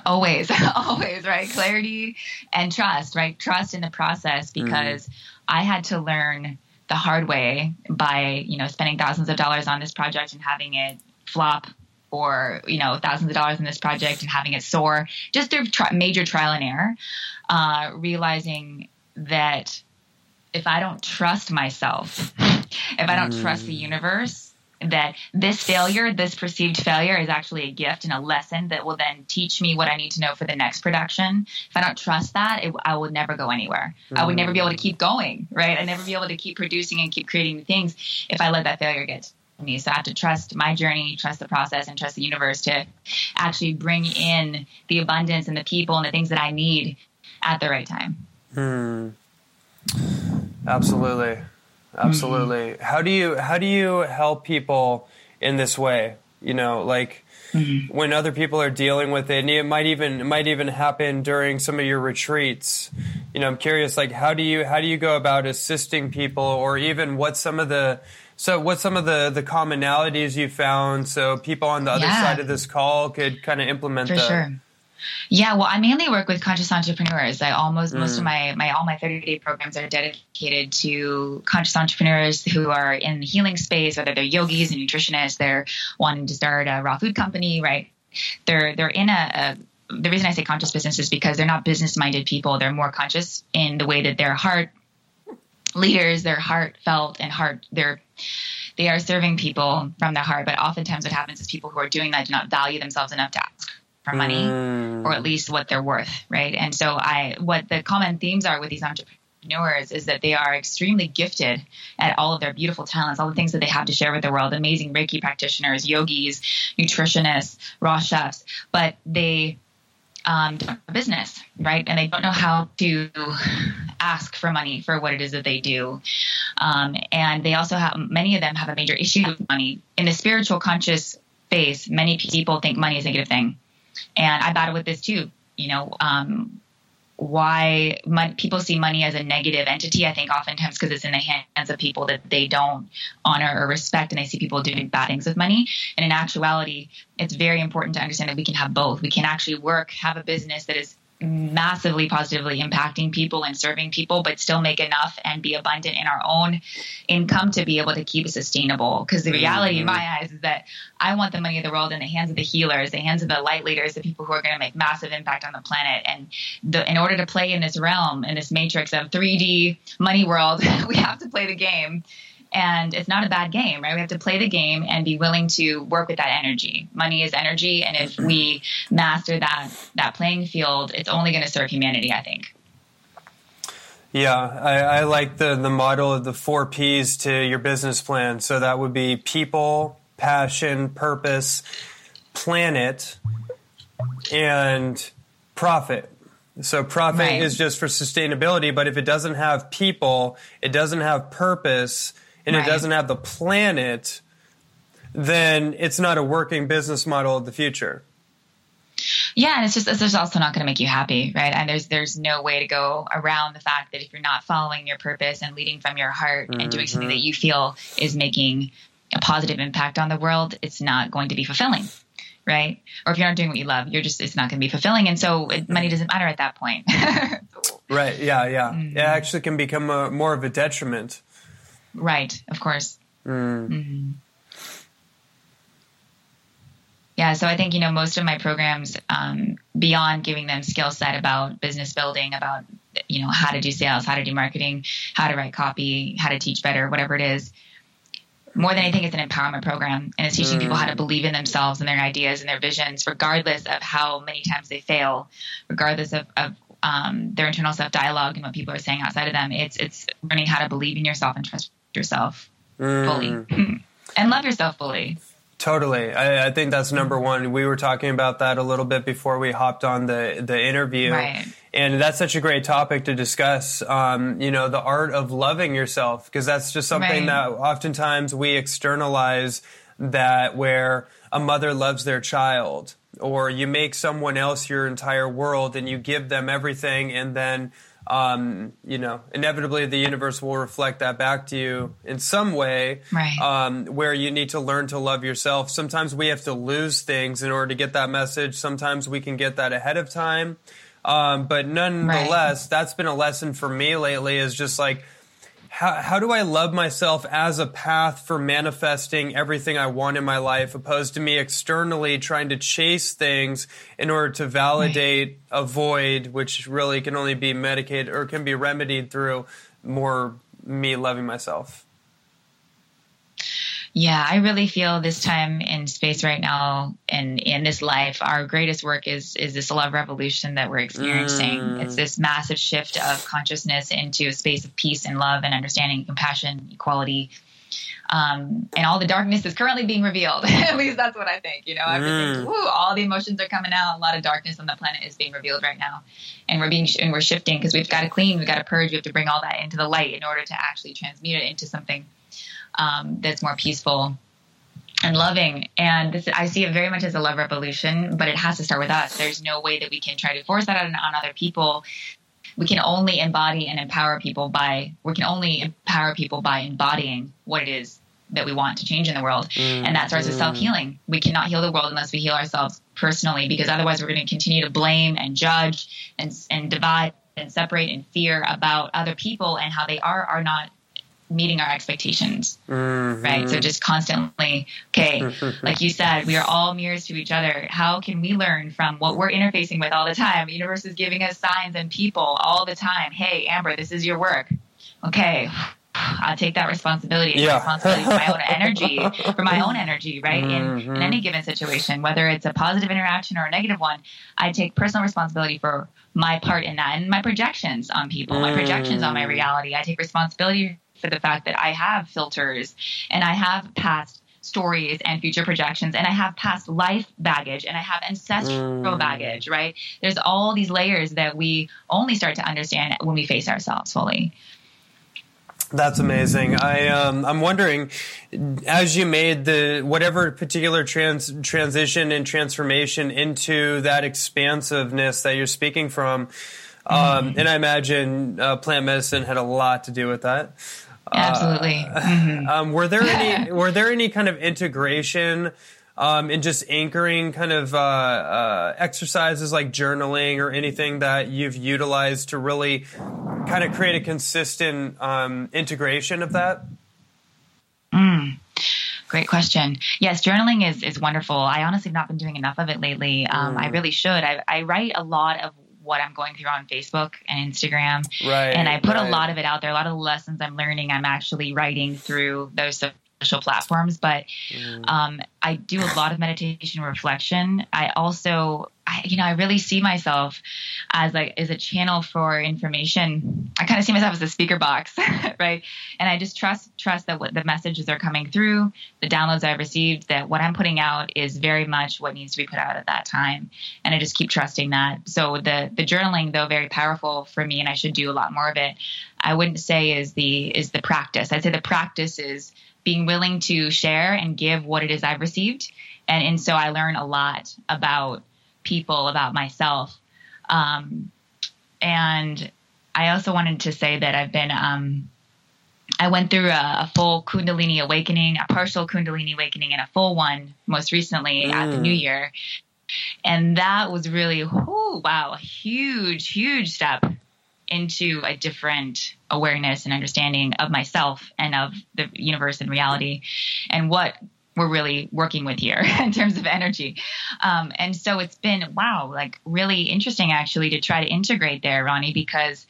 [0.05, 1.49] Always, always, right?
[1.49, 2.15] Clarity
[2.53, 3.37] and trust, right?
[3.39, 4.65] Trust in the process mm-hmm.
[4.65, 5.13] because mm.
[5.47, 9.79] I had to learn the hard way by, you know, spending thousands of dollars on
[9.79, 11.67] this project and having it flop
[12.11, 15.65] or, you know, thousands of dollars in this project and having it soar just through
[15.65, 16.95] tri- major trial and error,
[17.49, 19.81] uh, realizing that
[20.53, 23.41] if I don't trust myself, if I don't mm.
[23.41, 23.81] trust the mm.
[23.81, 24.46] universe,
[24.81, 28.97] that this failure, this perceived failure is actually a gift and a lesson that will
[28.97, 31.47] then teach me what I need to know for the next production.
[31.69, 33.95] If I don't trust that, it, I would never go anywhere.
[34.05, 34.17] Mm-hmm.
[34.17, 35.77] I would never be able to keep going, right?
[35.77, 37.95] I'd never be able to keep producing and keep creating things
[38.29, 39.79] if I let that failure get to me.
[39.79, 42.85] So I have to trust my journey, trust the process, and trust the universe to
[43.35, 46.97] actually bring in the abundance and the people and the things that I need
[47.41, 48.27] at the right time.
[48.53, 49.09] Hmm.
[50.67, 51.39] Absolutely.
[51.97, 52.73] Absolutely.
[52.73, 52.83] Mm-hmm.
[52.83, 55.07] How do you how do you help people
[55.41, 56.17] in this way?
[56.41, 57.95] You know, like mm-hmm.
[57.95, 61.23] when other people are dealing with it, and it might even it might even happen
[61.23, 62.91] during some of your retreats.
[63.33, 66.43] You know, I'm curious, like how do you how do you go about assisting people,
[66.43, 68.01] or even what some of the
[68.35, 72.21] so what some of the the commonalities you found, so people on the other yeah.
[72.21, 74.19] side of this call could kind of implement For.
[74.19, 74.61] Sure.
[75.29, 77.41] Yeah, well, I mainly work with conscious entrepreneurs.
[77.41, 77.99] I almost mm.
[77.99, 78.25] most of mm.
[78.25, 83.19] my my all my 30 day programs are dedicated to conscious entrepreneurs who are in
[83.19, 85.65] the healing space, whether they're yogis and nutritionists, they're
[85.99, 87.89] wanting to start a raw food company, right?
[88.45, 89.57] They're they're in a, a
[89.89, 92.59] the reason I say conscious business is because they're not business minded people.
[92.59, 94.69] They're more conscious in the way that their heart
[95.75, 98.01] leaders, their heartfelt and heart, they're
[98.77, 100.45] they are serving people from their heart.
[100.45, 103.31] But oftentimes, what happens is people who are doing that do not value themselves enough
[103.31, 103.41] to
[104.07, 105.03] for money mm.
[105.05, 106.55] or at least what they're worth, right?
[106.55, 110.55] And so I what the common themes are with these entrepreneurs is that they are
[110.55, 111.61] extremely gifted
[111.99, 114.21] at all of their beautiful talents, all the things that they have to share with
[114.21, 116.41] the world, amazing Reiki practitioners, yogis,
[116.79, 119.57] nutritionists, raw chefs, but they
[120.25, 121.83] um, don't have a business, right?
[121.87, 123.09] And they don't know how to
[123.99, 126.01] ask for money for what it is that they do.
[126.59, 129.81] Um, and they also have, many of them have a major issue with money.
[129.97, 133.57] In the spiritual conscious space, many people think money is a negative thing.
[134.15, 135.29] And I battle with this too.
[135.55, 136.61] You know, um,
[137.17, 140.05] why money, people see money as a negative entity.
[140.05, 142.89] I think oftentimes because it's in the hands of people that they don't
[143.25, 145.67] honor or respect, and they see people doing bad things with money.
[145.97, 149.01] And in actuality, it's very important to understand that we can have both.
[149.01, 153.91] We can actually work, have a business that is massively positively impacting people and serving
[153.91, 156.61] people, but still make enough and be abundant in our own
[157.07, 159.03] income to be able to keep it sustainable.
[159.05, 159.81] Because the reality mm-hmm.
[159.81, 160.65] in my eyes is that
[160.99, 163.23] I want the money of the world in the hands of the healers, the hands
[163.23, 165.61] of the light leaders, the people who are going to make massive impact on the
[165.61, 166.03] planet.
[166.05, 166.27] And
[166.63, 170.61] the, in order to play in this realm, in this matrix of 3D money world,
[170.87, 172.03] we have to play the game
[172.51, 173.93] and it's not a bad game, right?
[173.93, 176.87] We have to play the game and be willing to work with that energy.
[176.93, 181.49] Money is energy, and if we master that that playing field, it's only going to
[181.49, 182.11] serve humanity.
[182.11, 182.53] I think.
[184.13, 188.39] Yeah, I, I, like the the model of the four P's to your business plan.
[188.39, 191.61] So that would be people, passion, purpose,
[192.33, 193.17] planet,
[194.31, 195.11] and
[195.55, 196.09] profit.
[196.61, 197.41] So profit right.
[197.41, 202.13] is just for sustainability, but if it doesn't have people, it doesn't have purpose,
[202.47, 202.65] and right.
[202.65, 204.21] it doesn't have the planet,
[205.13, 208.03] then it's not a working business model of the future.
[209.35, 211.53] Yeah, and it's just it's also not going to make you happy, right?
[211.53, 214.87] And there's there's no way to go around the fact that if you're not following
[214.87, 216.61] your purpose and leading from your heart mm-hmm.
[216.61, 217.25] and doing something that mm-hmm.
[217.25, 218.71] you feel is making
[219.13, 221.83] a positive impact on the world, it's not going to be fulfilling,
[222.47, 222.81] right?
[223.05, 224.69] Or if you're not doing what you love, you're just it's not going to be
[224.69, 226.87] fulfilling, and so it, money doesn't matter at that point.
[227.89, 228.17] right?
[228.17, 228.71] Yeah, yeah.
[228.71, 228.97] Mm-hmm.
[228.97, 231.21] It actually can become a, more of a detriment.
[231.97, 232.97] Right, of course.
[233.25, 233.67] Mm.
[233.67, 234.11] Mm-hmm.
[237.17, 240.91] Yeah, so I think you know most of my programs, um, beyond giving them skill
[240.91, 242.63] set about business building, about
[243.09, 244.85] you know how to do sales, how to do marketing,
[245.15, 247.51] how to write copy, how to teach better, whatever it is,
[248.57, 250.61] more than anything, it's an empowerment program and it's teaching mm.
[250.61, 254.19] people how to believe in themselves and their ideas and their visions, regardless of how
[254.19, 255.29] many times they fail,
[255.69, 259.33] regardless of, of um, their internal self dialogue and what people are saying outside of
[259.33, 259.51] them.
[259.51, 263.05] It's it's learning how to believe in yourself and trust yourself mm.
[263.05, 263.81] fully
[264.17, 265.17] and love yourself fully.
[265.57, 266.13] Totally.
[266.13, 267.51] I, I, think that's number one.
[267.51, 271.11] We were talking about that a little bit before we hopped on the, the interview.
[271.11, 271.47] Right.
[271.73, 273.81] And that's such a great topic to discuss.
[273.81, 277.49] Um, you know, the art of loving yourself, because that's just something right.
[277.49, 279.63] that oftentimes we externalize
[279.97, 285.75] that where a mother loves their child or you make someone else your entire world
[285.75, 287.71] and you give them everything and then
[288.09, 293.01] um, you know, inevitably the universe will reflect that back to you in some way,
[293.11, 293.37] right.
[293.39, 295.69] um, where you need to learn to love yourself.
[295.69, 298.55] Sometimes we have to lose things in order to get that message.
[298.55, 300.57] Sometimes we can get that ahead of time.
[301.03, 302.69] Um, but nonetheless, right.
[302.69, 305.03] that's been a lesson for me lately is just like,
[305.69, 310.23] how, how do I love myself as a path for manifesting everything I want in
[310.23, 315.59] my life, opposed to me externally trying to chase things in order to validate right.
[315.59, 319.45] a void, which really can only be medicated or can be remedied through
[319.83, 321.86] more me loving myself?
[323.99, 328.45] Yeah, I really feel this time in space right now and in this life, our
[328.45, 331.59] greatest work is is this love revolution that we're experiencing.
[331.59, 331.83] Mm.
[331.83, 336.05] It's this massive shift of consciousness into a space of peace and love and understanding,
[336.05, 337.31] compassion, equality.
[338.07, 340.45] Um, and all the darkness is currently being revealed.
[340.47, 341.65] At least that's what I think.
[341.65, 342.45] You know, mm.
[342.45, 343.97] woo, all the emotions are coming out.
[343.97, 346.03] A lot of darkness on the planet is being revealed right now,
[346.47, 348.91] and we're being and we're shifting because we've got to clean, we've got to purge,
[348.91, 351.49] we have to bring all that into the light in order to actually transmute it
[351.49, 352.05] into something
[352.77, 354.17] um, that's more peaceful
[355.03, 355.69] and loving.
[355.77, 358.63] And this, I see it very much as a love revolution, but it has to
[358.63, 359.17] start with us.
[359.17, 361.83] There's no way that we can try to force that on, on other people.
[362.57, 367.33] We can only embody and empower people by, we can only empower people by embodying
[367.45, 367.99] what it is
[368.31, 369.49] that we want to change in the world.
[369.49, 370.29] Mm, and that starts mm.
[370.29, 370.99] with self healing.
[371.07, 374.29] We cannot heal the world unless we heal ourselves personally, because otherwise we're going to
[374.29, 379.57] continue to blame and judge and, and divide and separate and fear about other people
[379.57, 380.71] and how they are, are not
[381.29, 383.23] meeting our expectations, mm-hmm.
[383.23, 383.49] right?
[383.49, 385.21] So just constantly, okay,
[385.63, 387.67] like you said, we are all mirrors to each other.
[387.69, 390.47] How can we learn from what we're interfacing with all the time?
[390.47, 393.11] The universe is giving us signs and people all the time.
[393.11, 394.51] Hey, Amber, this is your work.
[395.05, 395.49] Okay.
[395.99, 397.39] I'll take that responsibility.
[397.39, 397.55] Yeah.
[397.55, 400.43] Responsibility for my own energy, for my own energy, right?
[400.43, 400.89] Mm-hmm.
[400.91, 404.01] In, in any given situation, whether it's a positive interaction or a negative one,
[404.37, 408.53] I take personal responsibility for my part in that and my projections on people, my
[408.53, 409.29] projections on my mm.
[409.29, 409.75] reality.
[409.75, 412.75] I take responsibility for the fact that I have filters
[413.09, 417.75] and I have past stories and future projections and I have past life baggage and
[417.75, 418.99] I have ancestral mm.
[418.99, 419.75] baggage, right?
[420.01, 424.33] There's all these layers that we only start to understand when we face ourselves fully.
[425.71, 426.55] That's amazing.
[426.55, 427.91] I um, I'm wondering,
[428.65, 435.45] as you made the whatever particular trans transition and transformation into that expansiveness that you're
[435.45, 436.29] speaking from,
[436.85, 437.39] um, mm-hmm.
[437.39, 440.53] and I imagine uh, plant medicine had a lot to do with that.
[441.11, 441.85] Absolutely.
[441.85, 442.47] Uh, mm-hmm.
[442.47, 445.51] um, were there any were there any kind of integration
[445.97, 451.55] um, in just anchoring kind of uh, uh, exercises like journaling or anything that you've
[451.55, 452.85] utilized to really
[453.47, 456.63] kind of create a consistent um, integration of that?
[457.93, 458.37] Mm.
[459.07, 459.77] Great question.
[459.99, 461.37] Yes, journaling is, is wonderful.
[461.37, 463.25] I honestly have not been doing enough of it lately.
[463.25, 463.59] Um, mm.
[463.59, 464.11] I really should.
[464.11, 465.53] I, I write a lot of
[465.87, 468.03] what I'm going through on Facebook and Instagram.
[468.27, 468.51] Right.
[468.51, 469.07] And I put right.
[469.07, 469.71] a lot of it out there.
[469.71, 472.83] A lot of the lessons I'm learning, I'm actually writing through those
[473.21, 473.97] social platforms.
[473.97, 474.89] But mm.
[474.89, 477.65] um, I do a lot of meditation reflection.
[477.73, 480.41] I also I, you know, I really see myself
[480.91, 483.51] as like as a channel for information.
[483.59, 484.93] I kind of see myself as a speaker box,
[485.39, 485.63] right?
[485.99, 489.59] And I just trust trust that what the messages are coming through, the downloads I've
[489.59, 492.77] received, that what I'm putting out is very much what needs to be put out
[492.77, 493.49] at that time.
[493.83, 495.01] And I just keep trusting that.
[495.05, 498.31] So the the journaling, though very powerful for me, and I should do a lot
[498.31, 498.75] more of it.
[499.19, 501.33] I wouldn't say is the is the practice.
[501.33, 502.53] I'd say the practice is
[502.87, 505.69] being willing to share and give what it is I've received.
[506.07, 508.23] And, and so I learn a lot about
[508.63, 509.93] people about myself.
[510.47, 511.11] Um,
[511.81, 512.49] and
[512.95, 515.09] I also wanted to say that I've been, um,
[515.99, 520.15] I went through a, a, full Kundalini awakening, a partial Kundalini awakening, and a full
[520.15, 521.51] one most recently mm.
[521.51, 522.01] at the New mm.
[522.01, 522.31] Year.
[523.25, 527.03] And that was really, whoo, wow, a huge, huge step
[527.67, 533.21] into a different awareness and understanding of myself and of the universe and reality
[533.69, 534.15] and what
[534.55, 536.97] we're really working with here in terms of energy.
[537.43, 541.83] Um, and so it's been, wow, like really interesting actually to try to integrate there,
[541.83, 542.65] Ronnie, because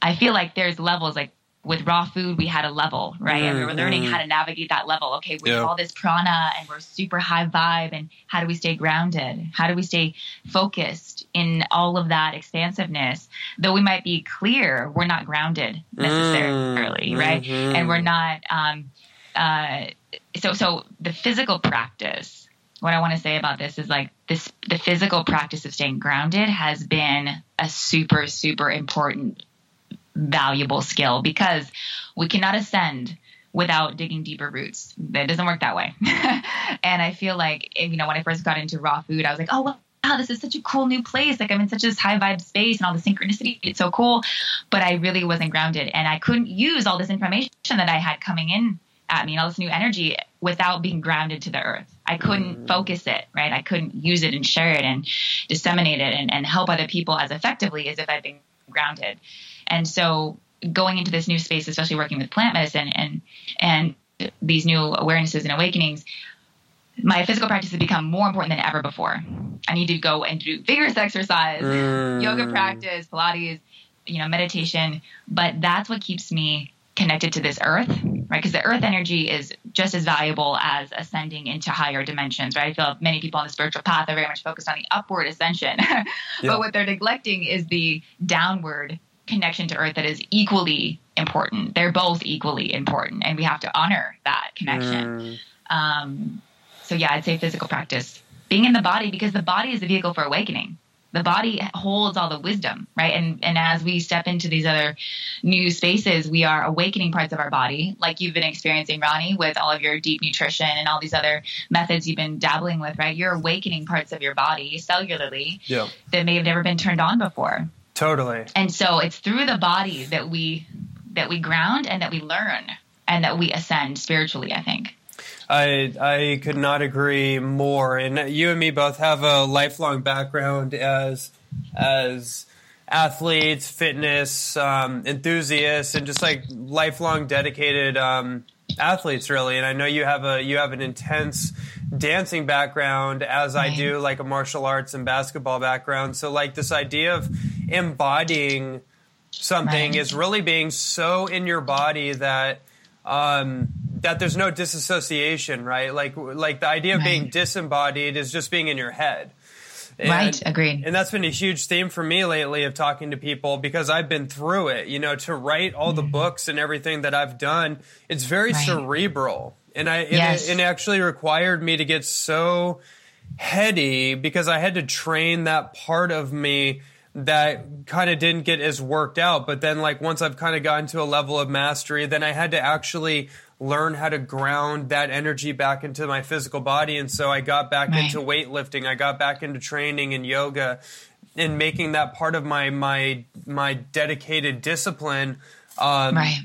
[0.00, 1.32] I feel like there's levels like
[1.64, 3.44] with raw food, we had a level, right?
[3.44, 5.14] And we were learning how to navigate that level.
[5.14, 5.60] Okay, we Yeah.
[5.60, 7.90] have all this prana and we're super high vibe.
[7.92, 9.50] And how do we stay grounded?
[9.54, 10.14] How do we stay
[10.48, 13.28] focused in all of that expansiveness?
[13.58, 17.46] Though we might be clear, we're not grounded necessarily, right?
[17.76, 18.90] And we're not, um,
[19.36, 19.86] uh,
[20.36, 22.48] so, so the physical practice,
[22.80, 26.00] what I want to say about this is like this, the physical practice of staying
[26.00, 29.44] grounded has been a super, super important
[30.14, 31.70] valuable skill because
[32.16, 33.16] we cannot ascend
[33.52, 34.94] without digging deeper roots.
[35.14, 35.94] It doesn't work that way.
[36.82, 39.30] and I feel like, eh, you know, when I first got into raw food, I
[39.30, 41.38] was like, oh, wow, this is such a cool new place.
[41.38, 43.58] Like I'm in such this high vibe space and all the synchronicity.
[43.62, 44.22] It's so cool.
[44.70, 48.20] But I really wasn't grounded and I couldn't use all this information that I had
[48.20, 51.94] coming in at me and all this new energy without being grounded to the earth.
[52.06, 52.68] I couldn't mm.
[52.68, 53.52] focus it, right?
[53.52, 55.06] I couldn't use it and share it and
[55.48, 58.38] disseminate it and, and help other people as effectively as if I'd been
[58.70, 59.18] grounded.
[59.72, 60.38] And so
[60.70, 63.22] going into this new space, especially working with plant medicine and
[63.58, 63.94] and
[64.40, 66.04] these new awarenesses and awakenings,
[67.02, 69.16] my physical practice has become more important than ever before.
[69.66, 72.22] I need to go and do vigorous exercise, mm.
[72.22, 73.60] yoga practice, Pilates,
[74.06, 75.00] you know, meditation.
[75.26, 78.28] But that's what keeps me connected to this earth, right?
[78.30, 82.66] Because the earth energy is just as valuable as ascending into higher dimensions, right?
[82.66, 85.26] I feel many people on the spiritual path are very much focused on the upward
[85.26, 85.78] ascension.
[86.42, 86.50] Yeah.
[86.50, 91.74] but what they're neglecting is the downward connection to earth that is equally important.
[91.74, 95.38] They're both equally important, and we have to honor that connection.
[95.70, 96.42] Um,
[96.82, 99.86] so, yeah, I'd say physical practice, being in the body, because the body is the
[99.86, 100.78] vehicle for awakening.
[101.12, 103.12] The body holds all the wisdom, right?
[103.12, 104.96] And and as we step into these other
[105.42, 109.58] new spaces, we are awakening parts of our body, like you've been experiencing, Ronnie, with
[109.58, 113.14] all of your deep nutrition and all these other methods you've been dabbling with, right?
[113.14, 115.88] You're awakening parts of your body cellularly Yeah.
[116.12, 117.68] that may have never been turned on before.
[117.94, 118.44] Totally.
[118.56, 120.66] And so it's through the body that we
[121.12, 122.64] that we ground and that we learn
[123.06, 124.96] and that we ascend spiritually, I think.
[125.48, 127.98] I I could not agree more.
[127.98, 131.30] And you and me both have a lifelong background as
[131.76, 132.46] as
[132.88, 138.44] athletes, fitness um, enthusiasts, and just like lifelong dedicated um,
[138.78, 139.56] athletes, really.
[139.56, 141.52] And I know you have a you have an intense
[141.96, 146.16] dancing background, as I do, like a martial arts and basketball background.
[146.16, 147.28] So like this idea of
[147.72, 148.80] embodying
[149.30, 150.00] something Right.
[150.00, 152.60] is really being so in your body that
[153.04, 153.68] um,
[154.02, 155.92] that there's no disassociation, right?
[155.92, 159.32] Like like the idea of being disembodied is just being in your head.
[159.98, 160.84] And- Right, agreed.
[160.86, 164.08] And that's been a huge theme for me lately of talking to people because I've
[164.08, 164.86] been through it.
[164.88, 168.52] You know, to write all the books and everything that I've done, it's very.
[168.52, 168.64] Right.
[168.66, 170.48] cerebral, and I Yes.
[170.48, 172.80] it, it actually required me to get so
[173.36, 176.82] heady because I had to train that part of me
[177.14, 179.46] that kind of didn't get as worked out.
[179.46, 182.32] But then, like, once I've kind of gotten to a level of mastery, then I
[182.32, 183.28] had to actually
[183.60, 186.96] learn how to ground that energy back into my physical body.
[186.96, 188.04] And so I got back Right.
[188.04, 190.80] into weightlifting, I got back into training and yoga
[191.36, 195.38] and making that part of my, my, my dedicated discipline.
[195.78, 196.40] Um, Right.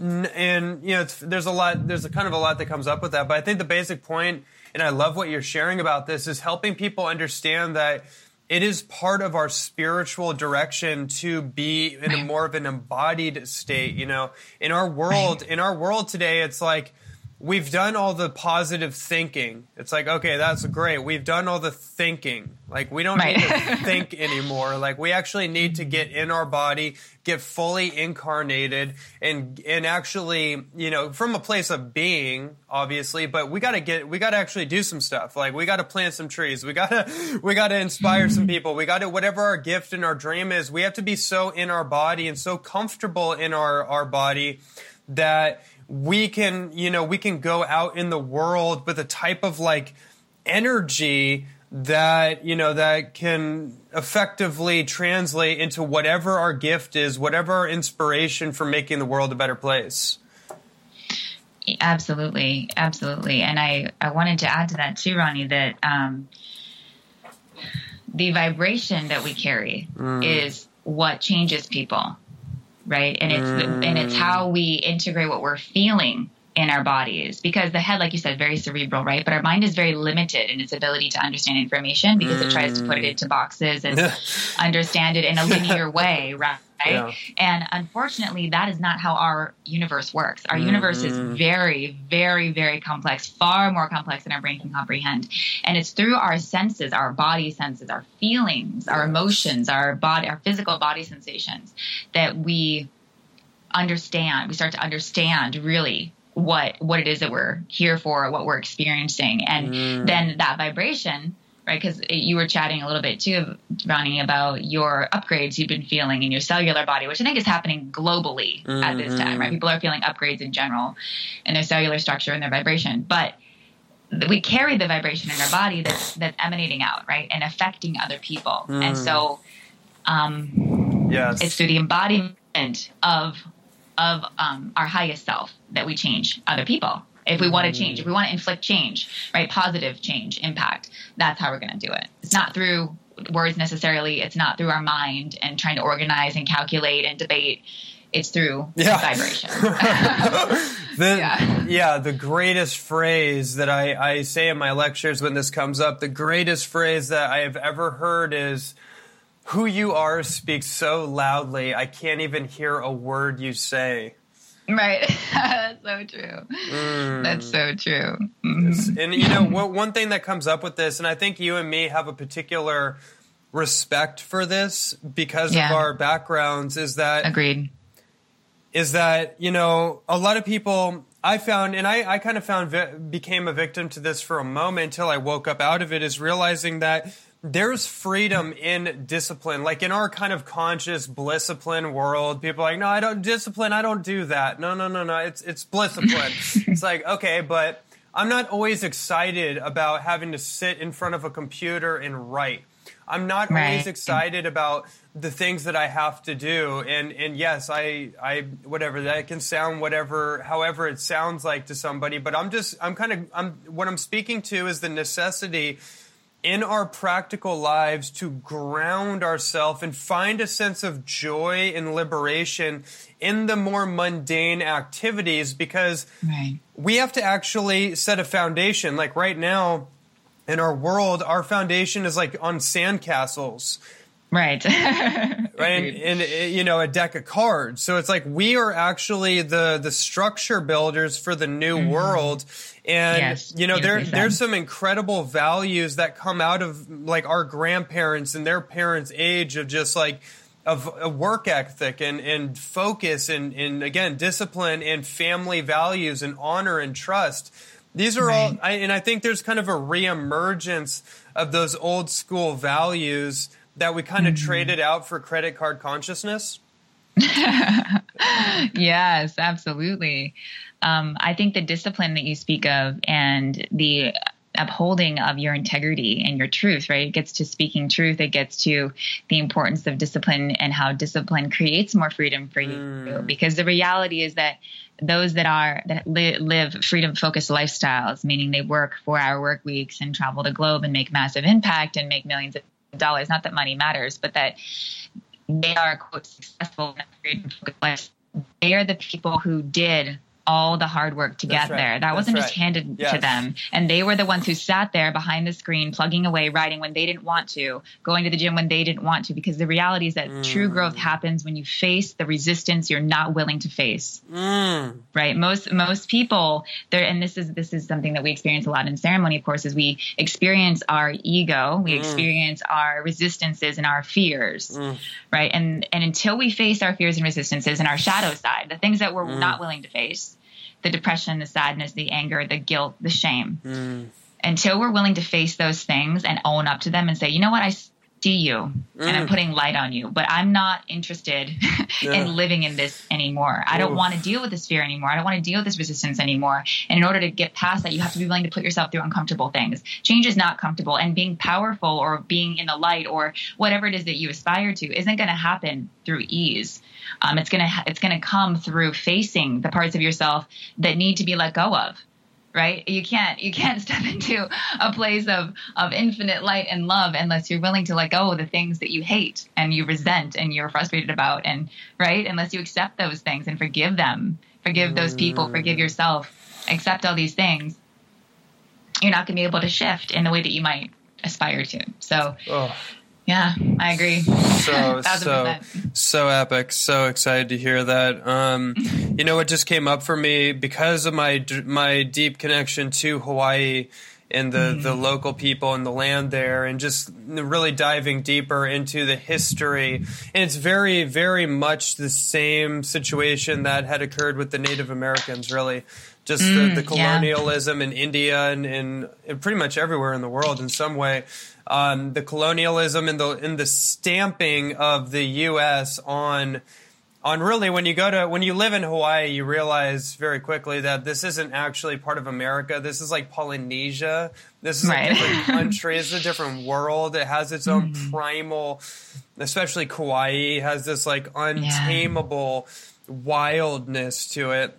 [0.00, 2.88] And you know it's, there's a lot there's a kind of a lot that comes
[2.88, 4.42] up with that but i think the basic point
[4.74, 8.04] and i love what you're sharing about this is helping people understand that
[8.48, 13.46] it is part of our spiritual direction to be in a more of an embodied
[13.48, 14.30] state you know?
[14.60, 16.92] In our world in our world today it's like
[17.38, 21.70] we've done all the positive thinking it's like okay that's great we've done all the
[21.70, 23.36] thinking like we don't Right.
[23.36, 24.76] need to think anymore.
[24.76, 30.64] Like we actually need to get in our body, get fully incarnated, and and actually,
[30.76, 33.26] you know, from a place of being, obviously.
[33.26, 35.36] But we got to get, we got to actually do some stuff.
[35.36, 36.64] Like we got to plant some trees.
[36.64, 38.74] We got to, we got to inspire some people.
[38.74, 41.50] We got to, whatever our gift and our dream is, we have to be so
[41.50, 44.58] in our body and so comfortable in our our body
[45.08, 49.44] that we can, you know, we can go out in the world with a type
[49.44, 49.94] of like
[50.44, 57.68] energy that you know that can effectively translate into whatever our gift is whatever our
[57.68, 60.18] inspiration for making the world a better place.
[61.80, 63.42] Absolutely, absolutely.
[63.42, 66.28] And I, I wanted to add to that too, Ronnie, that um,
[68.14, 69.88] the vibration that we carry
[70.22, 72.16] is what changes people,
[72.86, 73.16] right?
[73.20, 74.52] And it's the, and it's how mm.
[74.52, 78.56] we integrate what we're feeling in our bodies because the head, like you said, very
[78.56, 79.24] cerebral, right?
[79.24, 82.80] But our mind is very limited in its ability to understand information because it tries
[82.80, 83.10] to put it mm.
[83.10, 84.00] into boxes and
[84.58, 86.34] understand it in a linear way,
[86.84, 86.92] right?
[86.94, 87.12] Yeah.
[87.38, 90.42] And unfortunately, that is not how our universe works.
[90.48, 95.28] Our universe is very, very, very complex, far more complex than our brain can comprehend.
[95.64, 100.40] And it's through our senses, our body senses, our feelings, our emotions, our body, our
[100.44, 101.74] physical body sensations
[102.14, 102.88] that we
[103.72, 104.48] understand.
[104.48, 108.58] We start to understand really what what it is that we're here for, what we're
[108.58, 110.06] experiencing, and mm.
[110.06, 111.34] then that vibration,
[111.66, 111.80] right?
[111.80, 116.22] Because you were chatting a little bit too, Ronnie, about your upgrades you've been feeling
[116.22, 118.82] in your cellular body, which I think is happening globally mm-hmm.
[118.82, 119.46] at this time, right?
[119.46, 119.56] Mm-hmm.
[119.56, 120.96] People are feeling upgrades in general
[121.44, 123.34] in their cellular structure and their vibration, but
[124.28, 128.18] we carry the vibration in our body that's that's emanating out, right, and affecting other
[128.18, 128.82] people, mm.
[128.82, 129.40] and so.
[130.08, 131.42] Um, yes.
[131.42, 133.36] It's through the embodiment of
[133.98, 137.02] of um, our highest self that we change other people.
[137.26, 138.14] If we want to change, if we mm.
[138.14, 142.08] want to inflict change, right, positive change, impact, that's how we're going to do it.
[142.22, 142.96] It's not through
[143.32, 144.20] words necessarily.
[144.20, 147.62] It's not through our mind and trying to organize and calculate and debate.
[148.12, 149.00] It's through yeah.
[149.00, 149.50] vibration.
[150.96, 151.64] the, yeah.
[151.66, 156.00] yeah, the greatest phrase that I, I say in my lectures when this comes up,
[156.00, 158.74] the greatest phrase that I have ever heard is
[159.46, 164.14] who you are speaks so loudly, I can't even hear a word you say.
[164.68, 165.08] Right.
[165.36, 166.56] That's so true.
[166.70, 167.22] Mm.
[167.22, 168.18] That's so true.
[168.44, 168.98] Mm-hmm.
[168.98, 171.68] And, you know, one thing that comes up with this, and I think you and
[171.68, 172.96] me have a particular
[173.52, 175.70] respect for this because yeah.
[175.70, 177.26] of our backgrounds, is that.
[177.26, 177.70] Agreed.
[178.72, 181.04] Is that, you know, a lot of people.
[181.24, 184.44] I found, and I, I kind of found, became a victim to this for a
[184.44, 187.12] moment until I woke up out of it, is realizing that
[187.52, 189.62] there's freedom in discipline.
[189.62, 193.72] Like in our kind of conscious discipline world, people are like, no, I don't discipline.
[193.72, 194.58] I don't do that.
[194.58, 195.18] No, no, no, no.
[195.18, 196.66] It's, it's blisscipline.
[196.68, 197.84] it's like, okay, but
[198.14, 202.62] I'm not always excited about having to sit in front of a computer and write.
[203.08, 203.70] I'm not right.
[203.70, 206.80] always excited about the things that I have to do.
[206.80, 211.74] And, and yes, I, I, whatever that can sound, whatever, however it sounds like to
[211.74, 215.78] somebody, but I'm just, I'm kind of, I'm, what I'm speaking to is the necessity
[216.46, 222.84] in our practical lives to ground ourselves and find a sense of joy and liberation
[223.20, 226.60] in the more mundane activities because right.
[226.76, 228.94] we have to actually set a foundation.
[228.94, 229.88] Like right now
[230.46, 233.78] in our world, our foundation is like on sandcastles.
[234.30, 234.64] Right.
[234.64, 235.50] right.
[235.58, 237.82] And, and, you know, a deck of cards.
[237.82, 241.90] So it's like we are actually the, the structure builders for the new mm-hmm.
[241.90, 242.44] world.
[242.84, 247.44] And yes, you know, there there's some incredible values that come out of like our
[247.44, 250.20] grandparents and their parents' age of just like
[250.64, 256.36] of a work ethic and, and focus and, and again discipline and family values and
[256.38, 257.54] honor and trust.
[257.94, 258.50] These are right.
[258.50, 261.02] all, I, and I think there's kind of a reemergence
[261.34, 264.46] of those old school values that we kind of mm-hmm.
[264.46, 266.60] traded out for credit card consciousness.
[268.74, 270.34] yes, absolutely
[270.82, 274.14] um, I think the discipline that you speak of and the
[274.58, 277.08] upholding of your integrity and your truth, right?
[277.08, 278.20] It gets to speaking truth.
[278.20, 278.92] It gets to
[279.28, 282.76] the importance of discipline and how discipline creates more freedom for you.
[282.76, 283.26] Mm.
[283.26, 284.58] Because the reality is that
[285.02, 289.60] those that are that li- live freedom focused lifestyles, meaning they work four hour work
[289.62, 292.62] weeks and travel the globe and make massive impact and make millions of
[292.98, 293.28] dollars.
[293.28, 294.56] Not that money matters, but that
[295.48, 296.96] they are quote successful.
[298.60, 301.78] They are the people who did all the hard work to That's get right.
[301.78, 301.92] there.
[301.94, 302.42] That That's wasn't right.
[302.42, 303.12] just handed yes.
[303.12, 303.54] to them.
[303.72, 306.92] And they were the ones who sat there behind the screen, plugging away, writing when
[306.92, 309.66] they didn't want to, going to the gym when they didn't want to, because the
[309.66, 310.44] reality is that mm.
[310.44, 314.20] true growth happens when you face the resistance you're not willing to face.
[314.32, 314.98] Mm.
[315.14, 315.36] Right?
[315.36, 318.86] Most, most people there, and this is, this is something that we experience a lot
[318.86, 321.98] in ceremony, of course, is we experience our ego, we mm.
[321.98, 324.70] experience our resistances and our fears.
[324.70, 324.98] Mm.
[325.32, 325.50] Right.
[325.52, 329.00] And, and until we face our fears and resistances and our shadow side, the things
[329.00, 329.38] that we're mm.
[329.38, 330.35] not willing to face,
[330.86, 333.60] the depression, the sadness, the anger, the guilt, the shame.
[333.64, 334.06] Mm.
[334.42, 337.40] Until we're willing to face those things and own up to them and say, you
[337.40, 337.74] know what, I
[338.22, 338.72] see you mm.
[338.98, 339.28] and I'm mm.
[339.28, 341.50] putting light on you, but I'm not interested
[342.02, 342.12] yeah.
[342.12, 343.62] in living in this anymore.
[343.66, 345.10] I don't want to deal with this fear anymore.
[345.10, 346.64] I don't want to deal with this resistance anymore.
[346.88, 348.90] And in order to get past that, you have to be willing to put yourself
[348.90, 349.82] through uncomfortable things.
[350.02, 353.94] Change is not comfortable, and being powerful or being in the light or whatever it
[353.94, 356.82] is that you aspire to isn't going to happen through ease.
[357.22, 360.46] Um, it's gonna it's gonna come through facing the parts of yourself
[360.78, 361.96] that need to be let go of
[362.56, 362.88] right?
[362.88, 364.48] You can't you can't step into
[364.80, 368.38] a place of of infinite light and love unless you're willing to let go of
[368.38, 371.68] the things that you hate and you resent and you're frustrated about and
[372.00, 372.26] right?
[372.26, 374.38] Unless you accept those things and forgive them.
[374.62, 375.48] Forgive those people.
[375.48, 375.80] Forgive mm.
[375.80, 376.64] yourself.
[376.68, 377.76] Accept all these things.
[379.00, 380.90] You're not going to be able to shift in the way that you might
[381.22, 381.84] aspire to.
[382.00, 382.74] So oh.
[383.26, 384.20] Yeah, I agree.
[384.20, 385.56] So so
[385.92, 386.70] so epic.
[386.72, 388.26] So excited to hear that.
[388.26, 388.74] Um,
[389.18, 393.18] you know what just came up for me because of my my deep connection to
[393.18, 393.88] Hawaii
[394.30, 394.82] and the, mm-hmm.
[394.82, 399.96] the local people and the land there and just really diving deeper into the history.
[400.34, 405.52] And it's very, very much the same situation that had occurred with the Native Americans,
[405.52, 405.84] really.
[406.26, 407.86] Just mm, the, the, colonialism yeah.
[407.86, 411.24] in India and, and, and, pretty much everywhere in the world in some way.
[411.68, 415.98] Um, the colonialism and the, and the stamping of the U.S.
[416.00, 416.62] on
[417.26, 420.82] on really when you go to when you live in Hawaii, you realize very quickly
[420.82, 422.78] that this isn't actually part of America.
[422.80, 424.30] This is like Polynesia.
[424.62, 425.10] This is right.
[425.10, 425.98] a different country.
[425.98, 427.16] It's a different world.
[427.16, 428.10] It has its own mm-hmm.
[428.12, 428.80] primal,
[429.38, 432.68] especially Kauai has this like untamable
[433.08, 433.14] yeah.
[433.16, 434.78] wildness to it,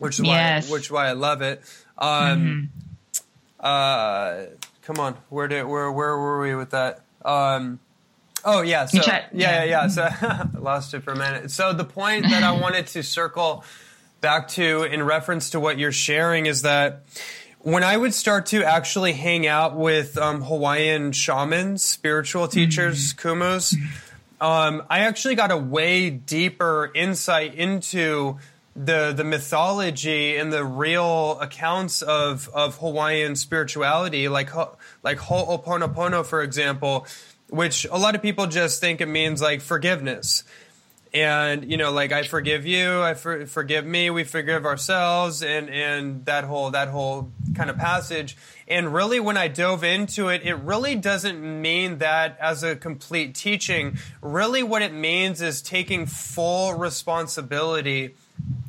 [0.00, 0.68] which is yes.
[0.68, 1.62] why which is why I love it.
[1.96, 3.24] Um, mm-hmm.
[3.60, 4.46] uh,
[4.82, 7.02] come on, where did where where were we with that?
[7.24, 7.78] Um,
[8.44, 9.88] Oh yeah, so yeah, yeah, yeah.
[9.88, 11.50] So I lost it for a minute.
[11.50, 13.64] So the point that I wanted to circle
[14.20, 17.02] back to in reference to what you're sharing is that
[17.58, 23.28] when I would start to actually hang out with um, Hawaiian shamans, spiritual teachers, mm-hmm.
[23.28, 23.74] kumus,
[24.40, 28.38] um, I actually got a way deeper insight into
[28.76, 34.50] the the mythology and the real accounts of of Hawaiian spirituality, like
[35.02, 37.06] like Ho'oponopono, for example
[37.50, 40.44] which a lot of people just think it means like forgiveness.
[41.12, 45.68] And you know, like I forgive you, I for, forgive me, we forgive ourselves, and
[45.68, 48.36] and that whole that whole kind of passage.
[48.68, 53.34] And really, when I dove into it, it really doesn't mean that as a complete
[53.34, 53.98] teaching.
[54.22, 58.14] Really, what it means is taking full responsibility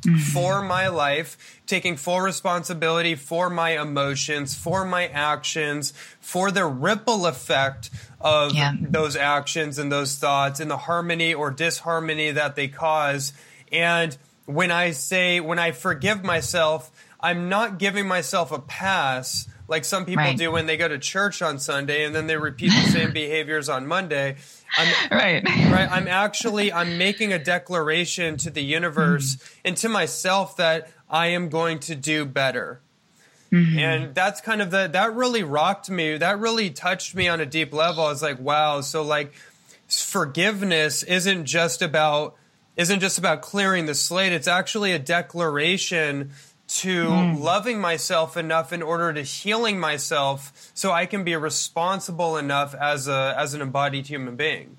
[0.02, 0.16] mm-hmm.
[0.16, 7.26] for my life, taking full responsibility for my emotions, for my actions, for the ripple
[7.26, 8.74] effect of yeah.
[8.80, 13.32] those actions and those thoughts and the harmony or disharmony that they cause.
[13.70, 14.16] And
[14.46, 20.04] when I say, when I forgive myself, I'm not giving myself a pass like some
[20.04, 20.36] people right.
[20.36, 23.70] do when they go to church on Sunday and then they repeat the same behaviors
[23.70, 24.36] on Monday.
[24.76, 25.42] I'm, right.
[25.42, 25.90] Right.
[25.90, 29.60] I'm actually I'm making a declaration to the universe mm-hmm.
[29.64, 32.82] and to myself that I am going to do better.
[33.50, 33.78] Mm-hmm.
[33.78, 36.18] And that's kind of the that really rocked me.
[36.18, 38.04] That really touched me on a deep level.
[38.04, 38.82] I was like, wow.
[38.82, 39.32] So like
[39.88, 42.36] forgiveness isn't just about
[42.76, 44.32] isn't just about clearing the slate.
[44.32, 46.32] It's actually a declaration
[46.80, 47.40] to mm.
[47.40, 53.08] loving myself enough in order to healing myself so I can be responsible enough as
[53.08, 54.76] a as an embodied human being.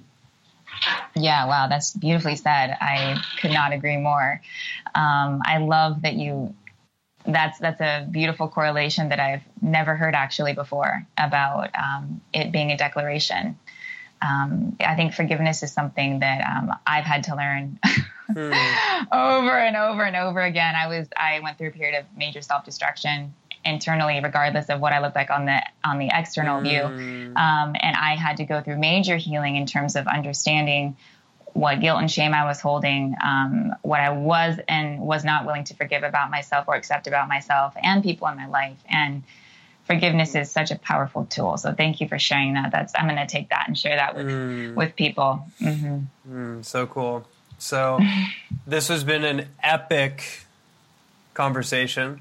[1.16, 2.76] Yeah, wow, that's beautifully said.
[2.82, 4.42] I could not agree more.
[4.96, 6.56] Um, I love that you
[7.26, 12.72] that's that's a beautiful correlation that I've never heard actually before about um, it being
[12.72, 13.58] a declaration.
[14.22, 17.80] Um, I think forgiveness is something that um, I've had to learn
[18.30, 19.08] mm.
[19.12, 20.76] over and over and over again.
[20.76, 23.34] I was I went through a period of major self destruction
[23.66, 26.64] internally, regardless of what I looked like on the on the external mm.
[26.64, 26.84] view,
[27.36, 30.98] um, and I had to go through major healing in terms of understanding
[31.54, 35.64] what guilt and shame I was holding, um, what I was and was not willing
[35.66, 38.78] to forgive about myself or accept about myself and people in my life.
[38.90, 39.24] And
[39.86, 41.58] forgiveness is such a powerful tool.
[41.58, 42.72] So thank you for sharing that.
[42.72, 44.74] That's I'm going to take that and share that with mm.
[44.74, 45.46] with people.
[45.62, 46.36] Mm-hmm.
[46.36, 47.28] Mm, so cool.
[47.64, 47.98] So
[48.68, 50.42] this has been an epic
[51.34, 52.20] conversation.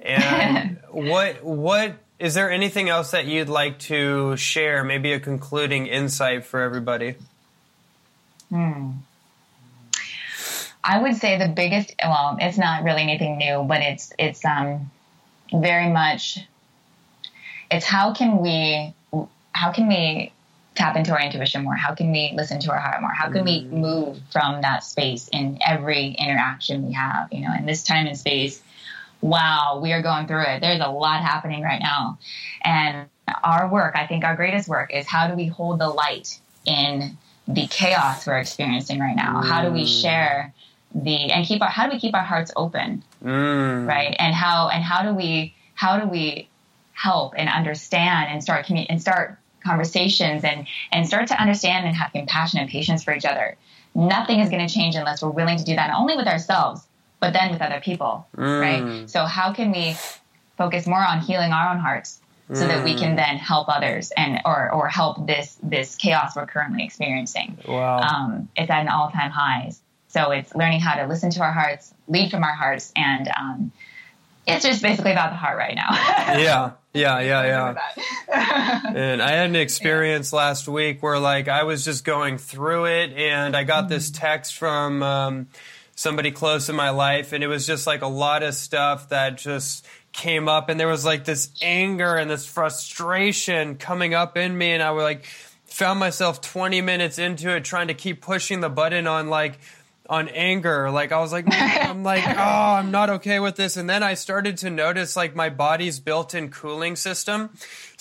[0.00, 4.82] And what what is there anything else that you'd like to share?
[4.82, 7.14] Maybe a concluding insight for everybody.
[8.48, 8.90] Hmm.
[10.82, 14.90] I would say the biggest well, it's not really anything new, but it's it's um
[15.54, 16.40] very much
[17.70, 18.92] it's how can we
[19.52, 20.32] how can we
[20.74, 21.74] tap into our intuition more?
[21.74, 23.12] How can we listen to our heart more?
[23.12, 23.72] How can we mm.
[23.72, 27.28] move from that space in every interaction we have?
[27.32, 28.62] You know, in this time and space,
[29.20, 30.60] wow, we are going through it.
[30.60, 32.18] There's a lot happening right now.
[32.64, 33.08] And
[33.44, 37.16] our work, I think our greatest work is how do we hold the light in
[37.46, 39.42] the chaos we're experiencing right now?
[39.42, 40.02] How do we mm.
[40.02, 40.54] share
[40.94, 43.02] the and keep our how do we keep our hearts open?
[43.22, 43.86] Mm.
[43.86, 44.14] Right?
[44.18, 46.48] And how and how do we how do we
[46.92, 51.96] help and understand and start commu- and start conversations and and start to understand and
[51.96, 53.56] have compassion and patience for each other.
[53.94, 56.82] Nothing is going to change unless we're willing to do that not only with ourselves
[57.20, 58.60] but then with other people, mm.
[58.60, 59.08] right?
[59.08, 59.96] So how can we
[60.56, 62.20] focus more on healing our own hearts
[62.52, 63.16] so that we can mm.
[63.16, 67.56] then help others and or or help this this chaos we're currently experiencing.
[67.66, 68.00] Wow.
[68.00, 69.80] Um, it's at an all time highs.
[70.08, 73.72] So it's learning how to listen to our hearts, lead from our hearts, and um,
[74.46, 75.90] it's just basically about the heart right now.
[76.38, 77.74] yeah, yeah, yeah,
[78.28, 78.82] yeah.
[78.94, 80.38] and I had an experience yeah.
[80.38, 83.94] last week where like I was just going through it, and I got mm-hmm.
[83.94, 85.02] this text from.
[85.02, 85.46] Um,
[85.94, 89.36] somebody close in my life and it was just like a lot of stuff that
[89.36, 94.56] just came up and there was like this anger and this frustration coming up in
[94.56, 95.26] me and I was like
[95.66, 99.58] found myself 20 minutes into it trying to keep pushing the button on like
[100.12, 100.90] on anger.
[100.90, 103.78] Like I was like, mm, I'm like, oh, I'm not okay with this.
[103.78, 107.48] And then I started to notice like my body's built-in cooling system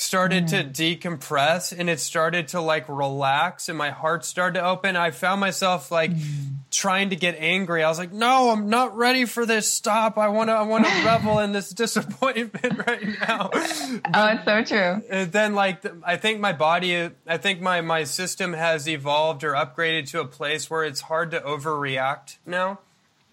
[0.01, 0.73] started mm.
[0.73, 4.95] to decompress and it started to like relax and my heart started to open.
[4.95, 6.55] I found myself like mm.
[6.71, 7.83] trying to get angry.
[7.83, 9.71] I was like, no, I'm not ready for this.
[9.71, 10.17] Stop.
[10.17, 13.49] I want to, I want to revel in this disappointment right now.
[13.91, 15.03] But, oh, it's so true.
[15.09, 19.51] And then like, I think my body, I think my, my system has evolved or
[19.51, 22.79] upgraded to a place where it's hard to overreact now.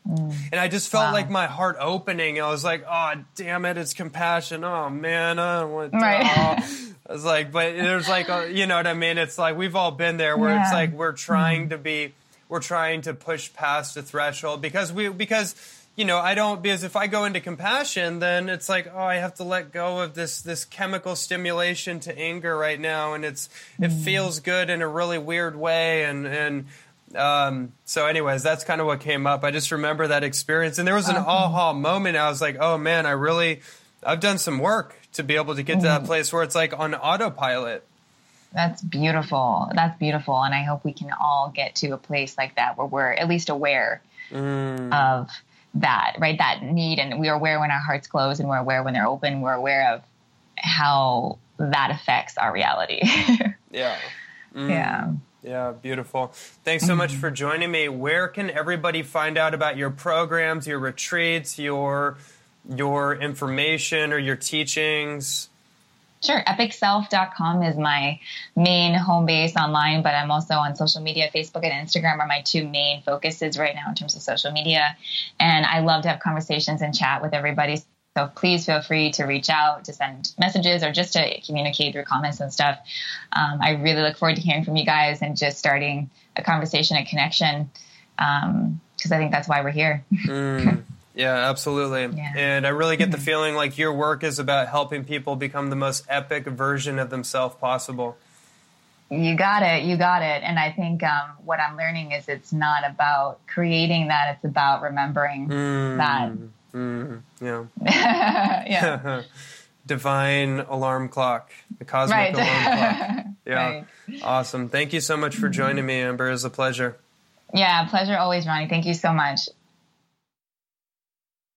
[0.09, 0.35] Mm.
[0.53, 1.13] And I just felt wow.
[1.13, 2.41] like my heart opening.
[2.41, 4.65] I was like, oh, damn it, it's compassion.
[4.65, 5.99] Oh, man, I don't want to.
[5.99, 6.25] Right.
[7.09, 9.19] I was like, but there's like, a, you know what I mean?
[9.19, 10.63] It's like we've all been there where yeah.
[10.63, 11.71] it's like we're trying mm.
[11.71, 12.15] to be,
[12.49, 15.55] we're trying to push past the threshold because we, because,
[15.97, 19.17] you know, I don't, because if I go into compassion, then it's like, oh, I
[19.17, 23.15] have to let go of this, this chemical stimulation to anger right now.
[23.15, 23.49] And it's,
[23.79, 24.05] it mm.
[24.05, 26.05] feels good in a really weird way.
[26.05, 26.67] And, and,
[27.15, 29.45] um, so, anyways, that's kind of what came up.
[29.45, 31.31] I just remember that experience, and there was an uh-huh.
[31.31, 32.17] aha moment.
[32.17, 33.61] I was like, "Oh man, I really,
[34.03, 36.79] I've done some work to be able to get to that place where it's like
[36.79, 37.85] on autopilot."
[38.53, 39.71] That's beautiful.
[39.75, 42.87] That's beautiful, and I hope we can all get to a place like that where
[42.87, 44.93] we're at least aware mm.
[44.93, 45.31] of
[45.75, 46.39] that, right?
[46.39, 49.41] That need, and we're aware when our hearts close, and we're aware when they're open.
[49.41, 50.03] We're aware of
[50.57, 53.01] how that affects our reality.
[53.71, 53.97] yeah.
[54.55, 54.71] Mm.
[54.71, 55.13] Yeah.
[55.49, 56.27] Yeah, beautiful.
[56.63, 57.89] Thanks so much for joining me.
[57.89, 62.19] Where can everybody find out about your programs, your retreats, your
[62.69, 65.49] your information or your teachings?
[66.23, 66.43] Sure.
[66.45, 68.21] EpicSelf.com is my
[68.57, 71.31] main home base online, but I'm also on social media.
[71.35, 74.99] Facebook and Instagram are my two main focuses right now in terms of social media.
[75.41, 77.81] And I love to have conversations and chat with everybody.
[78.19, 82.03] So please feel free to reach out, to send messages, or just to communicate through
[82.03, 82.77] comments and stuff.
[83.33, 86.97] Um, I really look forward to hearing from you guys and just starting a conversation
[86.97, 87.71] and connection
[88.17, 90.05] because um, I think that's why we're here.
[90.13, 90.83] mm,
[91.15, 92.19] yeah, absolutely.
[92.19, 92.33] Yeah.
[92.35, 95.77] And I really get the feeling like your work is about helping people become the
[95.77, 98.17] most epic version of themselves possible.
[99.13, 99.85] You got it.
[99.85, 100.43] You got it.
[100.43, 104.83] And I think um, what I'm learning is it's not about creating that, it's about
[104.83, 105.97] remembering mm.
[105.99, 106.33] that
[106.75, 107.65] Mm, yeah.
[107.83, 109.23] yeah.
[109.87, 112.35] Divine alarm clock, the cosmic right.
[112.35, 113.25] alarm clock.
[113.47, 113.85] Yeah.
[114.09, 114.23] Right.
[114.23, 114.69] Awesome.
[114.69, 116.29] Thank you so much for joining me, Amber.
[116.29, 116.99] It was a pleasure.
[117.55, 118.69] Yeah, pleasure always, Ronnie.
[118.69, 119.49] Thank you so much.